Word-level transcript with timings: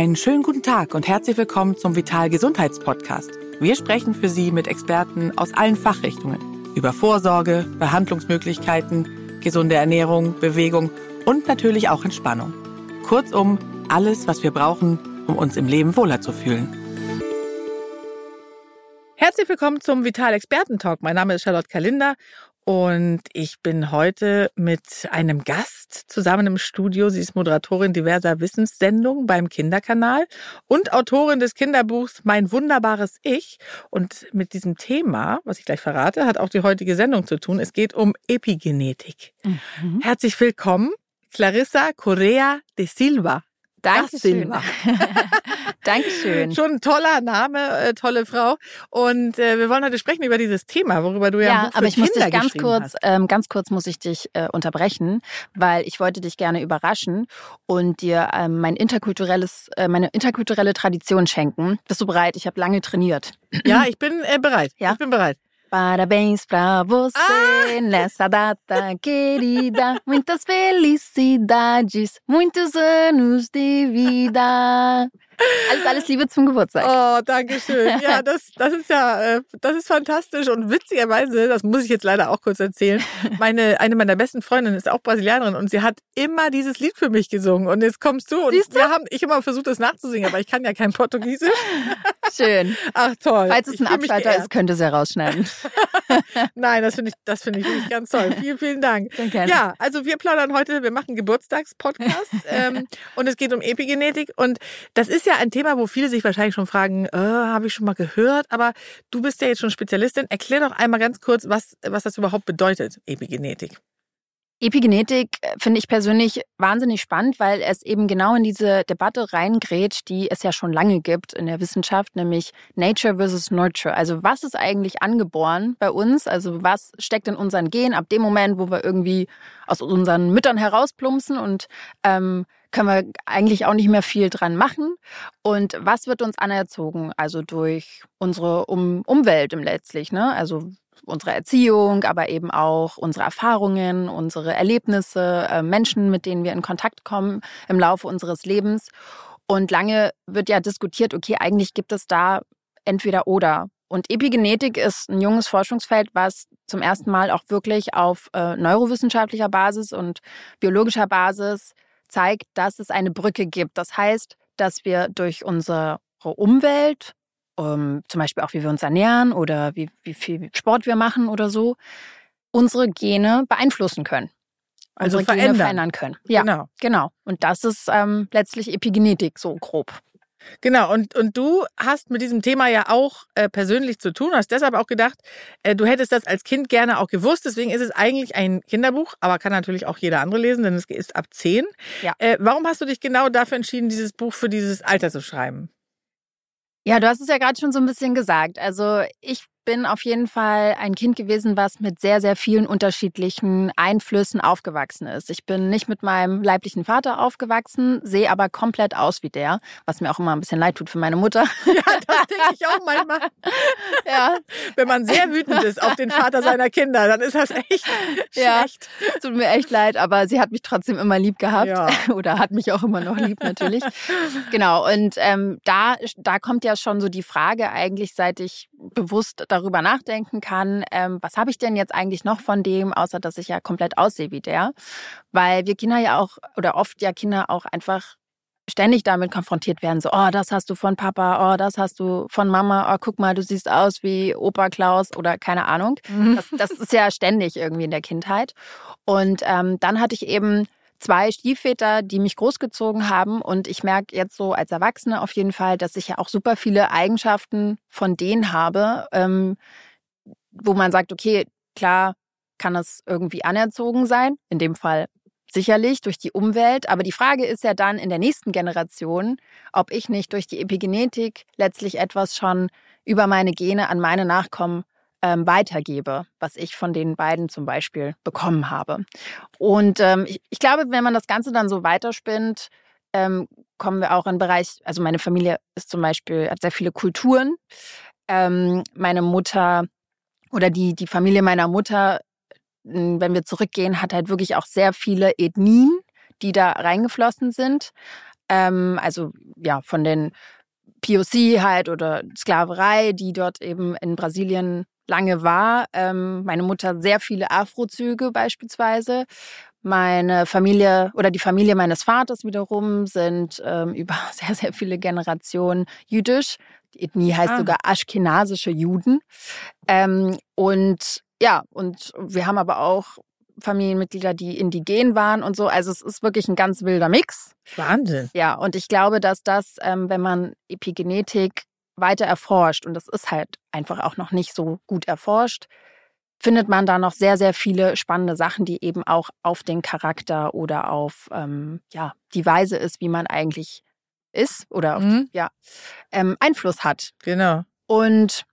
Einen 0.00 0.16
schönen 0.16 0.42
guten 0.42 0.62
Tag 0.62 0.94
und 0.94 1.06
herzlich 1.06 1.36
willkommen 1.36 1.76
zum 1.76 1.94
Vital 1.94 2.30
Gesundheitspodcast. 2.30 3.32
Wir 3.60 3.76
sprechen 3.76 4.14
für 4.14 4.30
Sie 4.30 4.50
mit 4.50 4.66
Experten 4.66 5.36
aus 5.36 5.52
allen 5.52 5.76
Fachrichtungen 5.76 6.38
über 6.74 6.94
Vorsorge, 6.94 7.66
Behandlungsmöglichkeiten, 7.78 9.40
gesunde 9.42 9.74
Ernährung, 9.74 10.40
Bewegung 10.40 10.90
und 11.26 11.46
natürlich 11.48 11.90
auch 11.90 12.02
Entspannung. 12.02 12.54
Kurzum, 13.06 13.58
alles, 13.90 14.26
was 14.26 14.42
wir 14.42 14.52
brauchen, 14.52 14.98
um 15.26 15.36
uns 15.36 15.58
im 15.58 15.66
Leben 15.66 15.94
wohler 15.98 16.22
zu 16.22 16.32
fühlen. 16.32 16.74
Herzlich 19.16 19.50
willkommen 19.50 19.82
zum 19.82 20.02
Vital 20.02 20.32
Experten 20.32 20.78
Talk. 20.78 21.02
Mein 21.02 21.16
Name 21.16 21.34
ist 21.34 21.42
Charlotte 21.42 21.68
Kalinder 21.68 22.14
und 22.64 23.22
ich 23.32 23.60
bin 23.62 23.90
heute 23.90 24.50
mit 24.54 25.08
einem 25.10 25.44
Gast 25.44 26.04
zusammen 26.08 26.46
im 26.46 26.58
Studio. 26.58 27.08
Sie 27.08 27.20
ist 27.20 27.34
Moderatorin 27.34 27.92
diverser 27.92 28.40
Wissenssendungen 28.40 29.26
beim 29.26 29.48
Kinderkanal 29.48 30.26
und 30.66 30.92
Autorin 30.92 31.40
des 31.40 31.54
Kinderbuchs 31.54 32.20
Mein 32.24 32.52
wunderbares 32.52 33.16
Ich. 33.22 33.58
Und 33.90 34.26
mit 34.32 34.52
diesem 34.52 34.76
Thema, 34.76 35.40
was 35.44 35.58
ich 35.58 35.64
gleich 35.64 35.80
verrate, 35.80 36.26
hat 36.26 36.38
auch 36.38 36.48
die 36.48 36.62
heutige 36.62 36.96
Sendung 36.96 37.26
zu 37.26 37.38
tun. 37.38 37.60
Es 37.60 37.72
geht 37.72 37.94
um 37.94 38.14
Epigenetik. 38.28 39.32
Mhm. 39.42 40.00
Herzlich 40.02 40.38
willkommen, 40.38 40.90
Clarissa 41.32 41.90
Correa 41.96 42.60
de 42.78 42.86
Silva. 42.86 43.42
Dankeschön. 43.82 44.52
Dankeschön. 45.90 46.54
Schon 46.54 46.72
ein 46.72 46.80
toller 46.80 47.20
Name, 47.20 47.78
äh, 47.80 47.94
tolle 47.94 48.24
Frau. 48.24 48.56
Und 48.90 49.38
äh, 49.38 49.58
wir 49.58 49.68
wollen 49.68 49.84
heute 49.84 49.98
sprechen 49.98 50.22
über 50.22 50.38
dieses 50.38 50.64
Thema, 50.66 51.02
worüber 51.02 51.32
du 51.32 51.40
ja, 51.40 51.46
ja 51.46 51.70
aber 51.74 51.86
ich 51.86 51.94
Kinder 51.94 52.10
muss 52.10 52.24
dich 52.24 52.32
ganz 52.32 52.54
kurz, 52.54 52.94
ähm, 53.02 53.26
ganz 53.26 53.48
kurz 53.48 53.70
muss 53.70 53.86
ich 53.86 53.98
dich 53.98 54.30
äh, 54.32 54.46
unterbrechen, 54.52 55.20
weil 55.54 55.84
ich 55.86 55.98
wollte 55.98 56.20
dich 56.20 56.36
gerne 56.36 56.62
überraschen 56.62 57.26
und 57.66 58.02
dir 58.02 58.30
ähm, 58.32 58.60
mein 58.60 58.76
interkulturelles, 58.76 59.68
äh, 59.76 59.88
meine 59.88 60.08
interkulturelle 60.12 60.74
Tradition 60.74 61.26
schenken. 61.26 61.80
Bist 61.88 62.00
du 62.00 62.06
bereit? 62.06 62.36
Ich 62.36 62.46
habe 62.46 62.60
lange 62.60 62.80
trainiert. 62.80 63.32
Ja, 63.64 63.84
ich 63.88 63.98
bin 63.98 64.22
äh, 64.22 64.38
bereit. 64.38 64.72
Ja? 64.78 64.92
Ich 64.92 64.98
bin 64.98 65.10
bereit. 65.10 65.38
Parabéns 65.70 66.44
pra 66.44 66.82
você 66.82 67.16
ah! 67.16 67.80
nessa 67.82 68.26
data 68.26 68.96
querida. 69.00 70.00
Muitas 70.04 70.42
felicidades, 70.42 72.20
muitos 72.26 72.74
anos 72.74 73.48
de 73.48 73.86
vida. 73.86 75.08
Alles, 75.70 75.86
alles 75.86 76.08
Liebe 76.08 76.28
zum 76.28 76.46
Geburtstag. 76.46 76.84
Oh, 76.86 77.22
danke 77.24 77.60
schön. 77.60 78.00
Ja, 78.00 78.22
das, 78.24 78.50
das 78.56 78.72
ist 78.72 78.90
ja, 78.90 79.36
äh, 79.36 79.40
das 79.60 79.76
ist 79.76 79.86
fantastisch 79.86 80.48
und 80.48 80.70
witzigerweise, 80.70 81.48
das 81.48 81.62
muss 81.62 81.84
ich 81.84 81.90
jetzt 81.90 82.04
leider 82.04 82.30
auch 82.30 82.40
kurz 82.40 82.60
erzählen. 82.60 83.02
Meine, 83.38 83.80
eine 83.80 83.94
meiner 83.94 84.16
besten 84.16 84.42
Freundinnen 84.42 84.76
ist 84.76 84.90
auch 84.90 85.00
Brasilianerin 85.00 85.54
und 85.54 85.70
sie 85.70 85.82
hat 85.82 85.98
immer 86.14 86.50
dieses 86.50 86.78
Lied 86.78 86.92
für 86.96 87.10
mich 87.10 87.28
gesungen. 87.28 87.68
Und 87.68 87.82
jetzt 87.82 88.00
kommst 88.00 88.30
du 88.32 88.40
und 88.46 88.52
Siehst 88.52 88.72
du? 88.72 88.76
wir 88.76 88.88
haben, 88.88 89.04
ich 89.10 89.22
immer 89.22 89.42
versucht, 89.42 89.66
das 89.66 89.78
nachzusingen, 89.78 90.28
aber 90.28 90.40
ich 90.40 90.46
kann 90.46 90.64
ja 90.64 90.72
kein 90.72 90.92
Portugiesisch. 90.92 91.50
Schön. 92.36 92.76
Ach 92.94 93.14
toll. 93.16 93.48
Falls 93.48 93.68
es 93.68 93.80
ein 93.80 93.86
Abschalter 93.86 94.36
ist, 94.36 94.50
könnte 94.50 94.74
sie 94.74 94.84
herausschneiden. 94.84 95.48
Nein, 96.54 96.82
das 96.82 96.94
finde 96.94 97.10
ich, 97.10 97.14
das 97.24 97.42
finde 97.42 97.60
ich 97.60 97.66
wirklich 97.66 97.88
ganz 97.88 98.10
toll. 98.10 98.34
Vielen, 98.40 98.58
vielen 98.58 98.80
Dank. 98.80 99.12
Sehr 99.14 99.28
gerne. 99.28 99.50
Ja, 99.50 99.74
also 99.78 100.04
wir 100.04 100.16
plaudern 100.16 100.52
heute, 100.52 100.82
wir 100.82 100.90
machen 100.90 101.16
Geburtstagspodcast 101.16 102.30
ähm, 102.48 102.86
und 103.16 103.26
es 103.26 103.36
geht 103.36 103.52
um 103.52 103.60
Epigenetik 103.60 104.30
und 104.36 104.58
das 104.94 105.08
ist 105.08 105.26
ja 105.26 105.29
ja 105.30 105.36
ein 105.38 105.50
Thema, 105.50 105.78
wo 105.78 105.86
viele 105.86 106.08
sich 106.08 106.24
wahrscheinlich 106.24 106.54
schon 106.54 106.66
fragen, 106.66 107.06
äh, 107.06 107.16
habe 107.16 107.66
ich 107.66 107.74
schon 107.74 107.86
mal 107.86 107.94
gehört, 107.94 108.46
aber 108.50 108.72
du 109.10 109.22
bist 109.22 109.40
ja 109.40 109.48
jetzt 109.48 109.60
schon 109.60 109.70
Spezialistin. 109.70 110.26
Erklär 110.28 110.60
doch 110.60 110.72
einmal 110.72 111.00
ganz 111.00 111.20
kurz, 111.20 111.48
was, 111.48 111.76
was 111.86 112.02
das 112.02 112.18
überhaupt 112.18 112.44
bedeutet, 112.44 113.00
Epigenetik. 113.06 113.80
Epigenetik 114.62 115.38
äh, 115.40 115.54
finde 115.58 115.78
ich 115.78 115.88
persönlich 115.88 116.42
wahnsinnig 116.58 117.00
spannend, 117.00 117.40
weil 117.40 117.62
es 117.62 117.82
eben 117.82 118.06
genau 118.08 118.34
in 118.34 118.44
diese 118.44 118.84
Debatte 118.84 119.32
reingrätscht, 119.32 120.08
die 120.10 120.30
es 120.30 120.42
ja 120.42 120.52
schon 120.52 120.72
lange 120.72 121.00
gibt 121.00 121.32
in 121.32 121.46
der 121.46 121.60
Wissenschaft, 121.60 122.14
nämlich 122.14 122.50
Nature 122.74 123.16
versus 123.16 123.50
Nurture. 123.50 123.94
Also 123.94 124.22
was 124.22 124.42
ist 124.42 124.56
eigentlich 124.56 125.02
angeboren 125.02 125.76
bei 125.78 125.90
uns? 125.90 126.26
Also 126.26 126.62
was 126.62 126.92
steckt 126.98 127.26
in 127.26 127.36
unseren 127.36 127.70
Genen 127.70 127.94
ab 127.94 128.10
dem 128.10 128.20
Moment, 128.20 128.58
wo 128.58 128.70
wir 128.70 128.84
irgendwie 128.84 129.28
aus 129.66 129.80
unseren 129.80 130.30
Müttern 130.30 130.58
herausplumpsen 130.58 131.38
und 131.38 131.66
ähm, 132.04 132.44
können 132.70 132.88
wir 132.88 133.12
eigentlich 133.26 133.66
auch 133.66 133.74
nicht 133.74 133.88
mehr 133.88 134.02
viel 134.02 134.30
dran 134.30 134.56
machen. 134.56 134.94
Und 135.42 135.76
was 135.80 136.06
wird 136.06 136.22
uns 136.22 136.38
anerzogen? 136.38 137.12
Also 137.16 137.42
durch 137.42 138.02
unsere 138.18 138.66
um 138.66 139.02
Umwelt 139.06 139.52
im 139.52 139.62
letztlich, 139.62 140.12
ne? 140.12 140.32
Also 140.34 140.70
unsere 141.04 141.32
Erziehung, 141.32 142.04
aber 142.04 142.28
eben 142.28 142.50
auch 142.50 142.96
unsere 142.96 143.24
Erfahrungen, 143.24 144.08
unsere 144.08 144.54
Erlebnisse, 144.54 145.46
äh, 145.50 145.62
Menschen, 145.62 146.10
mit 146.10 146.26
denen 146.26 146.44
wir 146.44 146.52
in 146.52 146.62
Kontakt 146.62 147.04
kommen 147.04 147.40
im 147.68 147.78
Laufe 147.78 148.06
unseres 148.06 148.44
Lebens. 148.44 148.88
Und 149.46 149.70
lange 149.70 150.10
wird 150.26 150.48
ja 150.48 150.60
diskutiert, 150.60 151.14
okay, 151.14 151.36
eigentlich 151.40 151.74
gibt 151.74 151.92
es 151.92 152.06
da 152.06 152.42
entweder 152.84 153.26
oder. 153.26 153.66
Und 153.88 154.08
Epigenetik 154.08 154.76
ist 154.76 155.08
ein 155.10 155.20
junges 155.20 155.48
Forschungsfeld, 155.48 156.10
was 156.12 156.46
zum 156.66 156.80
ersten 156.80 157.10
Mal 157.10 157.32
auch 157.32 157.42
wirklich 157.48 157.94
auf 157.94 158.28
äh, 158.32 158.56
neurowissenschaftlicher 158.56 159.48
Basis 159.48 159.92
und 159.92 160.20
biologischer 160.60 161.08
Basis 161.08 161.72
zeigt, 162.10 162.44
dass 162.54 162.78
es 162.78 162.90
eine 162.90 163.10
Brücke 163.10 163.46
gibt. 163.46 163.78
Das 163.78 163.96
heißt, 163.96 164.36
dass 164.56 164.84
wir 164.84 165.08
durch 165.08 165.44
unsere 165.44 165.98
Umwelt 166.22 167.14
ähm, 167.58 168.02
zum 168.08 168.18
Beispiel 168.18 168.42
auch 168.42 168.52
wie 168.52 168.62
wir 168.62 168.70
uns 168.70 168.82
ernähren 168.82 169.32
oder 169.32 169.74
wie, 169.76 169.90
wie 170.02 170.14
viel 170.14 170.50
Sport 170.54 170.86
wir 170.86 170.96
machen 170.96 171.28
oder 171.28 171.50
so, 171.50 171.76
unsere 172.50 172.88
Gene 172.88 173.44
beeinflussen 173.48 174.04
können. 174.04 174.30
Also 174.94 175.18
unsere 175.18 175.34
verändern. 175.36 175.52
Gene 175.54 175.64
verändern 175.64 175.92
können. 175.92 176.16
Ja, 176.26 176.42
genau. 176.42 176.68
genau. 176.80 177.10
Und 177.24 177.42
das 177.44 177.64
ist 177.64 177.88
ähm, 177.90 178.28
letztlich 178.32 178.72
Epigenetik 178.72 179.38
so 179.38 179.54
grob. 179.56 179.92
Genau, 180.60 180.92
und, 180.92 181.14
und 181.14 181.36
du 181.36 181.64
hast 181.76 182.10
mit 182.10 182.22
diesem 182.22 182.42
Thema 182.42 182.68
ja 182.68 182.84
auch 182.88 183.24
äh, 183.34 183.48
persönlich 183.48 183.98
zu 183.98 184.12
tun, 184.12 184.32
hast 184.32 184.50
deshalb 184.50 184.74
auch 184.74 184.86
gedacht, 184.86 185.18
äh, 185.62 185.74
du 185.74 185.86
hättest 185.86 186.12
das 186.12 186.26
als 186.26 186.44
Kind 186.44 186.68
gerne 186.68 186.98
auch 186.98 187.08
gewusst. 187.08 187.44
Deswegen 187.44 187.70
ist 187.70 187.80
es 187.80 187.90
eigentlich 187.90 188.36
ein 188.36 188.60
Kinderbuch, 188.62 189.14
aber 189.20 189.38
kann 189.38 189.52
natürlich 189.52 189.86
auch 189.86 189.98
jeder 189.98 190.20
andere 190.20 190.40
lesen, 190.40 190.64
denn 190.64 190.74
es 190.74 190.84
ist 190.88 191.16
ab 191.16 191.26
zehn. 191.30 191.64
Ja. 192.02 192.14
Äh, 192.18 192.36
warum 192.40 192.66
hast 192.66 192.80
du 192.80 192.84
dich 192.86 193.00
genau 193.00 193.28
dafür 193.28 193.56
entschieden, 193.56 193.88
dieses 193.88 194.12
Buch 194.12 194.34
für 194.34 194.48
dieses 194.48 194.82
Alter 194.82 195.10
zu 195.10 195.20
schreiben? 195.20 195.70
Ja, 196.86 196.98
du 196.98 197.06
hast 197.08 197.20
es 197.20 197.28
ja 197.28 197.38
gerade 197.38 197.60
schon 197.60 197.72
so 197.72 197.78
ein 197.78 197.86
bisschen 197.86 198.14
gesagt. 198.14 198.58
Also 198.58 199.02
ich 199.20 199.44
bin 199.64 199.86
auf 199.86 200.04
jeden 200.04 200.26
Fall 200.26 200.76
ein 200.78 200.94
Kind 200.94 201.16
gewesen, 201.16 201.56
was 201.56 201.80
mit 201.80 202.00
sehr, 202.00 202.20
sehr 202.20 202.36
vielen 202.36 202.66
unterschiedlichen 202.66 203.72
Einflüssen 203.76 204.40
aufgewachsen 204.40 205.06
ist. 205.06 205.30
Ich 205.30 205.44
bin 205.44 205.70
nicht 205.70 205.88
mit 205.88 206.02
meinem 206.02 206.42
leiblichen 206.42 206.84
Vater 206.84 207.20
aufgewachsen, 207.20 208.00
sehe 208.02 208.30
aber 208.30 208.48
komplett 208.48 208.96
aus 208.96 209.22
wie 209.22 209.30
der, 209.30 209.60
was 209.86 210.00
mir 210.00 210.10
auch 210.10 210.18
immer 210.18 210.32
ein 210.32 210.40
bisschen 210.40 210.58
leid 210.58 210.76
tut 210.76 210.90
für 210.90 210.98
meine 210.98 211.16
Mutter. 211.16 211.44
Ja, 211.70 211.98
das 212.06 212.26
denke 212.26 212.54
ich 212.54 212.66
auch 212.66 212.84
manchmal. 212.84 213.20
Ja. 214.06 214.38
Wenn 214.76 214.88
man 214.88 215.06
sehr 215.06 215.30
wütend 215.30 215.62
ist 215.62 215.80
auf 215.80 215.94
den 215.94 216.10
Vater 216.10 216.42
seiner 216.42 216.68
Kinder, 216.68 217.06
dann 217.06 217.20
ist 217.20 217.34
das 217.34 217.50
echt 217.50 217.84
ja, 218.34 218.60
schlecht. 218.60 218.88
Tut 219.22 219.34
mir 219.34 219.48
echt 219.48 219.70
leid, 219.70 219.96
aber 219.96 220.26
sie 220.26 220.40
hat 220.40 220.50
mich 220.50 220.62
trotzdem 220.62 220.98
immer 220.98 221.18
lieb 221.18 221.38
gehabt. 221.38 221.68
Ja. 221.68 221.88
Oder 222.14 222.38
hat 222.38 222.50
mich 222.50 222.72
auch 222.72 222.82
immer 222.82 223.00
noch 223.00 223.16
lieb, 223.16 223.42
natürlich. 223.42 223.84
genau. 224.50 224.86
Und 224.92 225.14
ähm, 225.18 225.58
da, 225.64 225.96
da 226.16 226.38
kommt 226.38 226.64
ja 226.64 226.76
schon 226.76 227.00
so 227.00 227.08
die 227.08 227.22
Frage 227.22 227.70
eigentlich, 227.70 228.14
seit 228.14 228.40
ich 228.40 228.68
bewusst 228.72 229.44
darüber 229.50 229.82
nachdenken 229.82 230.40
kann, 230.40 230.84
ähm, 230.90 231.18
was 231.20 231.36
habe 231.36 231.50
ich 231.50 231.58
denn 231.58 231.76
jetzt 231.76 231.94
eigentlich 231.94 232.24
noch 232.24 232.40
von 232.40 232.62
dem, 232.62 232.92
außer 232.92 233.20
dass 233.20 233.38
ich 233.38 233.48
ja 233.48 233.60
komplett 233.60 233.98
aussehe 233.98 234.30
wie 234.30 234.40
der. 234.40 234.72
Weil 235.32 235.66
wir 235.66 235.74
Kinder 235.74 235.98
ja 235.98 236.18
auch, 236.18 236.38
oder 236.56 236.76
oft 236.76 237.02
ja 237.02 237.12
Kinder 237.12 237.50
auch 237.50 237.64
einfach 237.64 238.16
ständig 238.70 239.02
damit 239.02 239.32
konfrontiert 239.32 239.82
werden, 239.82 240.00
so, 240.00 240.10
oh, 240.12 240.28
das 240.30 240.52
hast 240.52 240.70
du 240.70 240.74
von 240.74 240.96
Papa, 240.96 241.52
oh, 241.52 241.56
das 241.56 241.76
hast 241.76 241.98
du 241.98 242.26
von 242.30 242.48
Mama, 242.48 242.94
oh, 242.94 242.98
guck 243.00 243.18
mal, 243.18 243.34
du 243.34 243.42
siehst 243.42 243.70
aus 243.70 244.02
wie 244.02 244.34
Opa 244.34 244.68
Klaus 244.68 245.16
oder 245.16 245.38
keine 245.38 245.66
Ahnung. 245.66 245.96
Mhm. 246.08 246.36
Das, 246.36 246.48
das 246.56 246.70
ist 246.70 246.92
ja 246.92 247.10
ständig 247.10 247.56
irgendwie 247.56 247.84
in 247.84 247.90
der 247.90 248.00
Kindheit. 248.00 248.52
Und 249.04 249.42
ähm, 249.44 249.78
dann 249.80 250.00
hatte 250.00 250.14
ich 250.14 250.26
eben 250.26 250.66
zwei 251.00 251.32
Stiefväter, 251.32 252.02
die 252.02 252.20
mich 252.20 252.36
großgezogen 252.36 253.08
haben. 253.08 253.42
Und 253.42 253.66
ich 253.66 253.82
merke 253.82 254.14
jetzt 254.14 254.36
so 254.36 254.52
als 254.52 254.70
Erwachsene 254.70 255.22
auf 255.22 255.32
jeden 255.32 255.52
Fall, 255.52 255.76
dass 255.76 255.96
ich 255.96 256.08
ja 256.08 256.18
auch 256.18 256.28
super 256.28 256.56
viele 256.56 256.90
Eigenschaften 256.92 257.78
von 257.88 258.16
denen 258.16 258.52
habe, 258.52 259.08
ähm, 259.12 259.56
wo 260.52 260.74
man 260.74 260.92
sagt, 260.92 261.12
okay, 261.12 261.46
klar 261.74 262.14
kann 262.58 262.76
es 262.76 263.02
irgendwie 263.06 263.44
anerzogen 263.44 264.06
sein. 264.06 264.36
In 264.50 264.58
dem 264.58 264.74
Fall 264.74 265.06
sicherlich 265.52 266.00
durch 266.00 266.18
die 266.18 266.32
Umwelt. 266.32 266.88
Aber 266.88 267.02
die 267.02 267.12
Frage 267.12 267.44
ist 267.44 267.64
ja 267.64 267.74
dann 267.74 267.98
in 267.98 268.08
der 268.08 268.18
nächsten 268.18 268.52
Generation, 268.52 269.38
ob 269.72 269.90
ich 269.90 270.08
nicht 270.08 270.32
durch 270.32 270.46
die 270.46 270.60
Epigenetik 270.60 271.46
letztlich 271.56 271.98
etwas 271.98 272.36
schon 272.36 272.68
über 273.04 273.26
meine 273.26 273.52
Gene 273.52 273.88
an 273.88 274.00
meine 274.00 274.24
Nachkommen 274.24 274.84
ähm, 275.22 275.46
weitergebe, 275.46 276.26
was 276.38 276.56
ich 276.56 276.76
von 276.76 276.92
den 276.92 277.16
beiden 277.16 277.48
zum 277.48 277.66
Beispiel 277.66 278.14
bekommen 278.24 278.70
habe. 278.70 279.04
Und 279.58 280.00
ähm, 280.00 280.24
ich, 280.26 280.40
ich, 280.50 280.58
glaube, 280.58 280.84
wenn 280.88 281.04
man 281.04 281.14
das 281.14 281.26
Ganze 281.26 281.52
dann 281.52 281.68
so 281.68 281.82
weiterspinnt, 281.82 282.68
ähm, 283.12 283.48
kommen 283.76 284.00
wir 284.00 284.14
auch 284.14 284.26
in 284.26 284.34
den 284.34 284.38
Bereich, 284.38 284.80
also 284.84 285.02
meine 285.02 285.18
Familie 285.18 285.58
ist 285.74 285.90
zum 285.90 286.00
Beispiel, 286.00 286.48
hat 286.48 286.60
sehr 286.60 286.72
viele 286.72 286.92
Kulturen. 286.92 287.56
Ähm, 288.28 288.84
meine 288.94 289.22
Mutter 289.22 289.84
oder 290.52 290.70
die, 290.70 290.94
die 290.94 291.06
Familie 291.06 291.42
meiner 291.42 291.68
Mutter, 291.68 292.20
wenn 292.82 293.34
wir 293.34 293.44
zurückgehen, 293.44 294.00
hat 294.00 294.12
halt 294.12 294.28
wirklich 294.28 294.56
auch 294.56 294.66
sehr 294.66 294.92
viele 294.92 295.32
Ethnien, 295.38 296.00
die 296.42 296.52
da 296.52 296.72
reingeflossen 296.72 297.52
sind. 297.52 297.90
ähm, 298.48 298.98
also 299.02 299.32
ja, 299.56 299.80
von 299.82 300.04
den 300.04 300.32
POC 301.00 301.60
halt 301.62 301.88
oder 301.88 302.22
Sklaverei, 302.36 303.12
die 303.12 303.32
dort 303.32 303.62
eben 303.62 303.96
in 303.96 304.16
Brasilien 304.16 304.86
lange 305.06 305.42
war. 305.42 305.86
Ähm, 305.92 306.44
meine 306.44 306.62
Mutter 306.62 306.98
sehr 306.98 307.20
viele 307.20 307.50
Afrozüge 307.50 308.30
beispielsweise. 308.30 309.24
Meine 309.82 310.46
Familie 310.46 311.10
oder 311.14 311.30
die 311.30 311.38
Familie 311.38 311.74
meines 311.74 312.02
Vaters 312.02 312.44
wiederum 312.44 313.06
sind 313.06 313.62
ähm, 313.64 313.94
über 313.94 314.14
sehr, 314.32 314.54
sehr 314.54 314.72
viele 314.72 314.98
Generationen 314.98 315.86
jüdisch. 316.06 316.56
Die 316.94 317.02
Ethnie 317.02 317.34
heißt 317.34 317.52
ah. 317.52 317.58
sogar 317.58 317.76
aschkenasische 317.82 318.70
Juden. 318.70 319.20
Ähm, 319.86 320.38
und 320.54 321.22
ja, 321.42 321.62
und 321.70 322.12
wir 322.18 322.46
haben 322.46 322.58
aber 322.58 322.80
auch 322.80 323.18
Familienmitglieder, 323.60 324.34
die 324.34 324.58
indigen 324.58 325.14
waren 325.14 325.42
und 325.42 325.56
so. 325.56 325.68
Also 325.68 325.90
es 325.90 326.00
ist 326.00 326.22
wirklich 326.22 326.48
ein 326.48 326.56
ganz 326.56 326.82
wilder 326.82 327.08
Mix. 327.08 327.54
Wahnsinn. 327.76 328.30
Ja, 328.34 328.54
und 328.54 328.76
ich 328.76 328.88
glaube, 328.88 329.20
dass 329.20 329.42
das, 329.42 329.76
ähm, 329.80 330.08
wenn 330.08 330.20
man 330.20 330.54
Epigenetik 330.68 331.64
weiter 331.96 332.26
erforscht, 332.26 332.86
und 332.86 332.94
das 332.94 333.08
ist 333.08 333.30
halt 333.30 333.56
einfach 333.72 334.00
auch 334.00 334.16
noch 334.16 334.32
nicht 334.32 334.54
so 334.54 334.80
gut 334.86 335.06
erforscht, 335.06 335.66
findet 336.38 336.68
man 336.68 336.86
da 336.86 336.98
noch 336.98 337.12
sehr, 337.12 337.36
sehr 337.36 337.52
viele 337.52 337.96
spannende 337.96 338.34
Sachen, 338.34 338.64
die 338.64 338.82
eben 338.82 339.04
auch 339.04 339.28
auf 339.42 339.62
den 339.62 339.82
Charakter 339.82 340.54
oder 340.54 340.90
auf 340.90 341.28
ähm, 341.32 341.80
ja, 341.92 342.14
die 342.34 342.46
Weise 342.46 342.76
ist, 342.78 343.00
wie 343.00 343.10
man 343.10 343.26
eigentlich 343.26 343.82
ist 344.32 344.66
oder 344.70 344.96
auf, 344.96 345.02
mhm. 345.02 345.28
ja, 345.32 345.50
ähm, 346.12 346.36
Einfluss 346.40 346.82
hat. 346.82 347.10
Genau. 347.22 347.64
Und 347.86 348.44